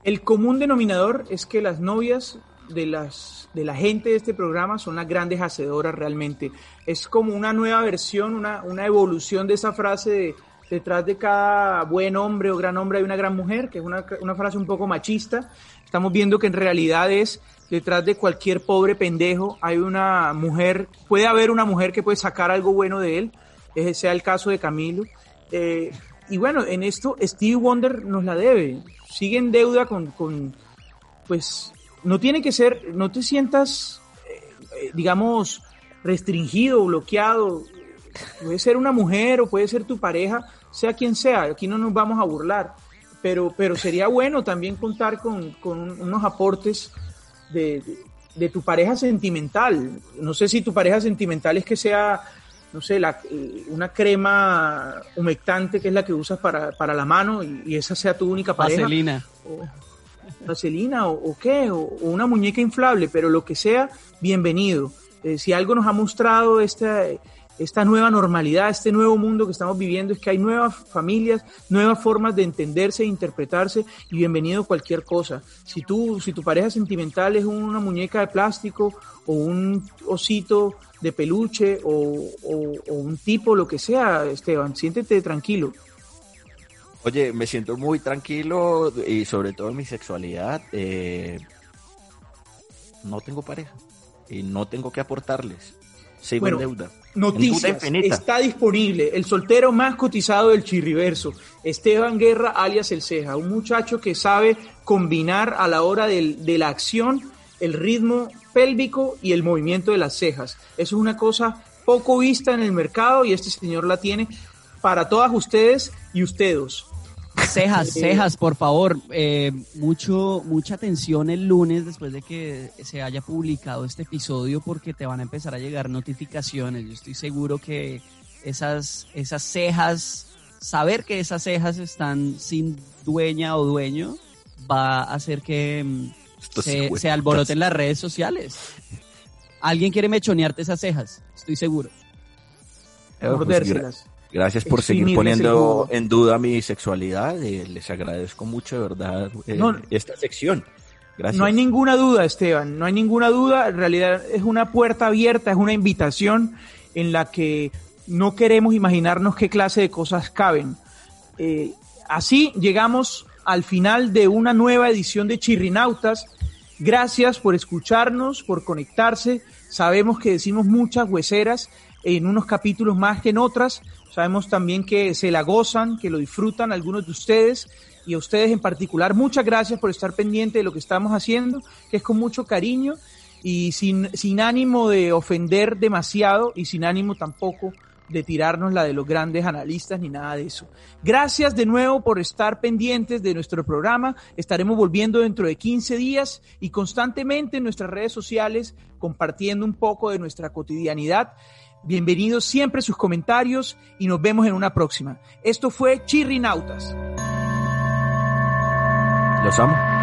El 0.04 0.22
común 0.22 0.60
denominador 0.60 1.26
es 1.30 1.46
que 1.46 1.62
las 1.62 1.80
novias 1.80 2.40
de, 2.70 2.86
las, 2.86 3.50
de 3.54 3.64
la 3.64 3.76
gente 3.76 4.10
de 4.10 4.16
este 4.16 4.34
programa 4.34 4.80
son 4.80 4.96
las 4.96 5.08
grandes 5.08 5.42
hacedoras 5.42 5.94
realmente. 5.94 6.52
Es 6.86 7.08
como 7.08 7.36
una 7.36 7.54
nueva 7.54 7.82
versión, 7.82 8.34
una, 8.34 8.64
una 8.64 8.86
evolución 8.86 9.48
de 9.48 9.54
esa 9.54 9.74
frase 9.74 10.10
de 10.10 10.36
detrás 10.70 11.06
de 11.06 11.18
cada 11.18 11.84
buen 11.84 12.16
hombre 12.16 12.52
o 12.52 12.58
gran 12.58 12.78
hombre 12.78 13.00
hay 13.00 13.04
una 13.04 13.16
gran 13.16 13.36
mujer, 13.36 13.70
que 13.70 13.80
es 13.80 13.84
una, 13.84 14.06
una 14.22 14.36
frase 14.36 14.58
un 14.58 14.66
poco 14.66 14.88
machista. 14.88 15.50
Estamos 15.84 16.12
viendo 16.12 16.38
que 16.38 16.48
en 16.48 16.54
realidad 16.54 17.12
es 17.12 17.42
detrás 17.70 18.06
de 18.06 18.16
cualquier 18.16 18.62
pobre 18.62 18.96
pendejo 18.96 19.58
hay 19.62 19.78
una 19.78 20.34
mujer, 20.34 20.88
puede 21.08 21.28
haber 21.28 21.52
una 21.52 21.66
mujer 21.66 21.92
que 21.92 22.04
puede 22.04 22.18
sacar 22.18 22.52
algo 22.52 22.74
bueno 22.74 23.00
de 23.00 23.18
él, 23.18 23.32
ese 23.76 23.94
sea 23.94 24.12
el 24.12 24.24
caso 24.24 24.50
de 24.50 24.60
Camilo. 24.60 25.04
Eh, 25.52 25.92
y 26.30 26.38
bueno, 26.38 26.66
en 26.66 26.84
esto 26.84 27.16
Stevie 27.22 27.56
Wonder 27.56 28.06
nos 28.06 28.24
la 28.24 28.36
debe, 28.36 28.82
sigue 29.10 29.38
en 29.38 29.52
deuda 29.52 29.86
con, 29.86 30.08
con 30.08 30.56
pues 31.28 31.74
no 32.04 32.20
tiene 32.20 32.42
que 32.42 32.52
ser, 32.52 32.94
no 32.94 33.12
te 33.12 33.22
sientas 33.22 34.02
eh, 34.80 34.92
digamos, 34.94 35.64
restringido, 36.04 36.86
bloqueado. 36.86 37.64
Puede 38.42 38.60
ser 38.60 38.78
una 38.78 38.92
mujer 38.92 39.42
o 39.42 39.48
puede 39.48 39.68
ser 39.68 39.84
tu 39.84 39.98
pareja, 39.98 40.46
sea 40.72 40.94
quien 40.94 41.16
sea, 41.16 41.44
aquí 41.44 41.68
no 41.68 41.78
nos 41.78 41.94
vamos 41.94 42.20
a 42.20 42.24
burlar, 42.24 42.76
pero, 43.22 43.54
pero 43.56 43.76
sería 43.76 44.08
bueno 44.08 44.44
también 44.44 44.76
contar 44.76 45.20
con, 45.20 45.52
con 45.54 46.02
unos 46.02 46.24
aportes 46.24 46.92
de, 47.50 47.82
de- 47.82 47.98
de 48.36 48.50
tu 48.50 48.62
pareja 48.62 48.96
sentimental. 48.96 49.92
No 50.22 50.34
sé 50.34 50.48
si 50.48 50.62
tu 50.62 50.74
pareja 50.74 51.02
sentimental 51.02 51.58
es 51.58 51.66
que 51.66 51.76
sea, 51.76 52.22
no 52.72 52.80
sé, 52.80 53.00
la, 53.00 53.20
eh, 53.30 53.64
una 53.70 53.90
crema 53.90 54.96
humectante 55.16 55.82
que 55.82 55.88
es 55.90 55.94
la 55.94 56.06
que 56.06 56.14
usas 56.14 56.40
para, 56.40 56.72
para 56.72 56.94
la 56.94 57.04
mano 57.06 57.44
y, 57.44 57.64
y 57.66 57.76
esa 57.76 57.96
sea 57.96 58.18
tu 58.18 58.32
única 58.32 58.56
pareja 58.56 58.84
Vaselina. 58.84 59.26
vaselina 60.46 61.08
o, 61.08 61.32
o 61.32 61.38
qué, 61.38 61.70
o, 61.72 61.78
o 61.80 62.10
una 62.10 62.28
muñeca 62.28 62.62
inflable, 62.62 63.10
pero 63.10 63.30
lo 63.30 63.44
que 63.44 63.56
sea, 63.56 63.90
bienvenido. 64.22 64.92
Eh, 65.24 65.38
si 65.38 65.52
algo 65.52 65.76
nos 65.76 65.86
ha 65.86 65.92
mostrado 65.92 66.62
esta, 66.62 67.04
esta 67.60 67.86
nueva 67.86 68.10
normalidad, 68.10 68.70
este 68.70 68.92
nuevo 68.92 69.18
mundo 69.18 69.46
que 69.46 69.52
estamos 69.52 69.78
viviendo, 69.78 70.14
es 70.14 70.20
que 70.20 70.30
hay 70.32 70.38
nuevas 70.38 70.76
familias, 70.76 71.44
nuevas 71.70 72.02
formas 72.02 72.36
de 72.36 72.44
entenderse 72.44 73.04
e 73.04 73.06
interpretarse, 73.06 73.86
y 74.10 74.16
bienvenido 74.16 74.64
cualquier 74.64 75.04
cosa. 75.04 75.44
Si 75.66 75.82
tú, 75.82 76.20
si 76.20 76.34
tu 76.34 76.42
pareja 76.42 76.70
sentimental 76.70 77.36
es 77.36 77.46
una 77.46 77.80
muñeca 77.80 78.22
de 78.22 78.28
plástico, 78.28 78.94
o 79.26 79.34
un 79.34 79.88
osito 80.08 80.76
de 81.02 81.12
peluche, 81.12 81.80
o, 81.84 82.30
o- 82.44 82.94
un 82.94 83.18
tipo, 83.18 83.56
lo 83.56 83.68
que 83.68 83.78
sea, 83.78 84.26
Esteban, 84.26 84.76
siéntete 84.76 85.22
tranquilo. 85.22 85.72
Oye, 87.04 87.32
me 87.32 87.46
siento 87.48 87.78
muy 87.78 88.00
tranquilo 88.00 88.92
y 89.08 89.24
sobre 89.26 89.54
todo 89.54 89.70
en 89.70 89.78
mi 89.78 89.86
sexualidad. 89.86 90.62
eh, 90.72 91.40
no 93.04 93.22
tengo 93.22 93.42
pareja 93.42 93.72
y 94.30 94.44
no 94.44 94.68
tengo 94.68 94.92
que 94.92 95.00
aportarles. 95.00 95.74
Sigo 96.22 96.42
Bueno, 96.42 96.58
en 96.58 96.62
deuda. 96.62 96.86
En 96.86 96.90
deuda 96.92 97.00
Noticias. 97.16 97.84
Está 97.84 98.38
disponible 98.40 99.12
el 99.14 99.26
soltero 99.26 99.72
más 99.72 99.96
cotizado 99.96 100.50
del 100.50 100.64
Chirriverso, 100.64 101.34
Esteban 101.64 102.18
Guerra, 102.18 102.52
alias 102.52 102.92
El 102.92 103.02
Ceja, 103.02 103.36
un 103.36 103.50
muchacho 103.50 104.00
que 104.00 104.14
sabe 104.16 104.56
combinar 104.84 105.56
a 105.58 105.68
la 105.68 105.82
hora 105.84 106.08
del- 106.08 106.46
de 106.46 106.58
la 106.58 106.70
acción 106.70 107.22
el 107.60 107.74
ritmo 107.74 108.30
pélvico 108.54 109.18
y 109.22 109.34
el 109.34 109.44
movimiento 109.44 109.92
de 109.92 109.98
las 109.98 110.16
cejas. 110.18 110.56
Eso 110.78 110.96
es 110.96 111.00
una 111.02 111.18
cosa 111.18 111.64
poco 111.86 112.20
vista 112.20 112.54
en 112.54 112.62
el 112.62 112.72
mercado 112.72 113.26
y 113.26 113.34
este 113.34 113.50
señor 113.50 113.86
la 113.86 113.98
tiene 113.98 114.28
para 114.82 115.10
todas 115.10 115.32
ustedes 115.34 115.92
y 116.14 116.24
ustedes. 116.24 116.86
Cejas, 117.48 117.90
cejas, 117.94 118.38
por 118.38 118.56
favor. 118.56 119.00
eh, 119.12 119.52
mucho, 119.76 120.44
mucha 120.46 120.76
atención 120.76 121.30
el 121.30 121.48
lunes 121.48 121.86
después 121.86 122.14
de 122.14 122.22
que 122.22 122.72
se 122.84 123.02
haya 123.02 123.22
publicado 123.22 123.86
este 123.86 124.04
episodio 124.04 124.62
porque 124.62 124.94
te 124.94 125.06
van 125.06 125.20
a 125.20 125.24
empezar 125.24 125.56
a 125.56 125.60
llegar 125.60 125.90
notificaciones. 125.90 126.86
Yo 126.86 126.94
estoy 126.94 127.16
seguro 127.16 127.58
que 127.58 128.02
esas, 128.44 129.08
esas 129.14 129.44
cejas, 129.44 130.28
saber 130.60 131.04
que 131.04 131.20
esas 131.20 131.44
cejas 131.44 131.78
están 131.78 132.36
sin 132.40 132.80
dueña 133.06 133.58
o 133.58 133.66
dueño 133.66 134.18
va 134.70 135.04
a 135.04 135.14
hacer 135.14 135.42
que 135.42 135.84
mm, 135.86 136.62
se, 136.62 136.90
se 136.98 137.10
alboroten 137.10 137.60
las 137.60 137.74
redes 137.74 138.00
sociales. 138.00 138.58
Alguien 139.62 139.92
quiere 139.92 140.08
mechonearte 140.08 140.62
esas 140.62 140.80
cejas, 140.80 141.22
estoy 141.36 141.56
seguro. 141.56 141.90
Eh, 141.90 143.28
pues, 143.28 143.32
Mordérselas. 143.32 144.06
Gracias 144.32 144.66
por 144.66 144.82
seguir 144.82 145.16
poniendo 145.16 145.88
en 145.92 146.08
duda 146.08 146.38
mi 146.38 146.62
sexualidad. 146.62 147.42
eh, 147.44 147.66
les 147.68 147.90
agradezco 147.90 148.46
mucho, 148.46 148.76
de 148.78 148.82
verdad, 148.82 149.32
eh, 149.48 149.56
No. 149.56 149.76
esta 149.90 150.16
sección. 150.16 150.64
Gracias. 151.18 151.38
No 151.38 151.46
hay 151.46 151.54
ninguna 151.54 151.98
duda, 151.98 152.24
Esteban, 152.24 152.80
no 152.80 152.86
hay 152.86 152.94
ninguna 152.94 153.30
duda. 153.30 153.68
En 153.68 153.78
realidad 153.78 154.22
es 154.32 154.42
una 154.44 154.72
puerta 154.72 155.08
abierta, 155.08 155.52
es 155.52 155.58
una 155.58 155.74
invitación 155.74 156.56
en 156.96 157.12
la 157.12 157.30
que 157.30 157.72
no 158.08 158.36
queremos 158.36 158.74
imaginarnos 158.74 159.36
qué 159.36 159.50
clase 159.50 159.82
de 159.82 159.90
cosas 159.90 160.30
caben. 160.30 160.78
Eh, 161.38 161.74
así 162.08 162.54
llegamos 162.60 163.26
al 163.44 163.64
final 163.64 164.14
de 164.14 164.28
una 164.30 164.54
nueva 164.54 164.90
edición 164.90 165.28
de 165.28 165.40
Chirrinautas. 165.40 166.26
Gracias 166.80 167.40
por 167.40 167.54
escucharnos, 167.54 168.42
por 168.44 168.64
conectarse. 168.64 169.42
Sabemos 169.70 170.20
que 170.20 170.32
decimos 170.32 170.66
muchas 170.66 171.10
hueseras 171.10 171.70
en 172.04 172.26
unos 172.28 172.46
capítulos 172.46 172.96
más 172.98 173.22
que 173.22 173.30
en 173.32 173.38
otras. 173.40 173.82
Sabemos 174.12 174.50
también 174.50 174.84
que 174.84 175.14
se 175.14 175.32
la 175.32 175.42
gozan, 175.42 175.98
que 175.98 176.10
lo 176.10 176.18
disfrutan 176.18 176.72
algunos 176.72 177.06
de 177.06 177.12
ustedes 177.12 177.70
y 178.06 178.14
a 178.14 178.18
ustedes 178.18 178.52
en 178.52 178.60
particular. 178.60 179.14
Muchas 179.14 179.46
gracias 179.46 179.80
por 179.80 179.90
estar 179.90 180.14
pendiente 180.14 180.60
de 180.60 180.64
lo 180.64 180.74
que 180.74 180.80
estamos 180.80 181.12
haciendo, 181.12 181.62
que 181.92 181.98
es 181.98 182.04
con 182.04 182.18
mucho 182.18 182.46
cariño 182.46 182.96
y 183.44 183.72
sin, 183.72 184.10
sin 184.16 184.42
ánimo 184.42 184.90
de 184.90 185.14
ofender 185.14 185.78
demasiado 185.78 186.52
y 186.56 186.66
sin 186.66 186.84
ánimo 186.86 187.16
tampoco 187.16 187.72
de 188.10 188.24
tirarnos 188.24 188.74
la 188.74 188.84
de 188.84 188.94
los 188.94 189.06
grandes 189.06 189.46
analistas 189.46 190.00
ni 190.00 190.10
nada 190.10 190.36
de 190.36 190.44
eso. 190.44 190.68
Gracias 191.04 191.56
de 191.56 191.66
nuevo 191.66 192.02
por 192.02 192.20
estar 192.20 192.60
pendientes 192.60 193.22
de 193.22 193.34
nuestro 193.34 193.64
programa. 193.64 194.16
Estaremos 194.36 194.76
volviendo 194.76 195.20
dentro 195.20 195.46
de 195.46 195.56
15 195.56 195.96
días 195.96 196.42
y 196.60 196.72
constantemente 196.72 197.58
en 197.58 197.64
nuestras 197.64 197.90
redes 197.90 198.12
sociales 198.12 198.76
compartiendo 198.98 199.66
un 199.66 199.74
poco 199.74 200.10
de 200.10 200.20
nuestra 200.20 200.50
cotidianidad. 200.50 201.34
Bienvenidos 201.84 202.46
siempre 202.46 202.82
sus 202.82 202.98
comentarios 202.98 203.78
y 204.00 204.08
nos 204.08 204.22
vemos 204.22 204.46
en 204.46 204.54
una 204.54 204.74
próxima. 204.74 205.18
Esto 205.44 205.70
fue 205.70 206.04
Chirrinautas. 206.06 206.96
Los 209.44 209.60
amo. 209.60 209.99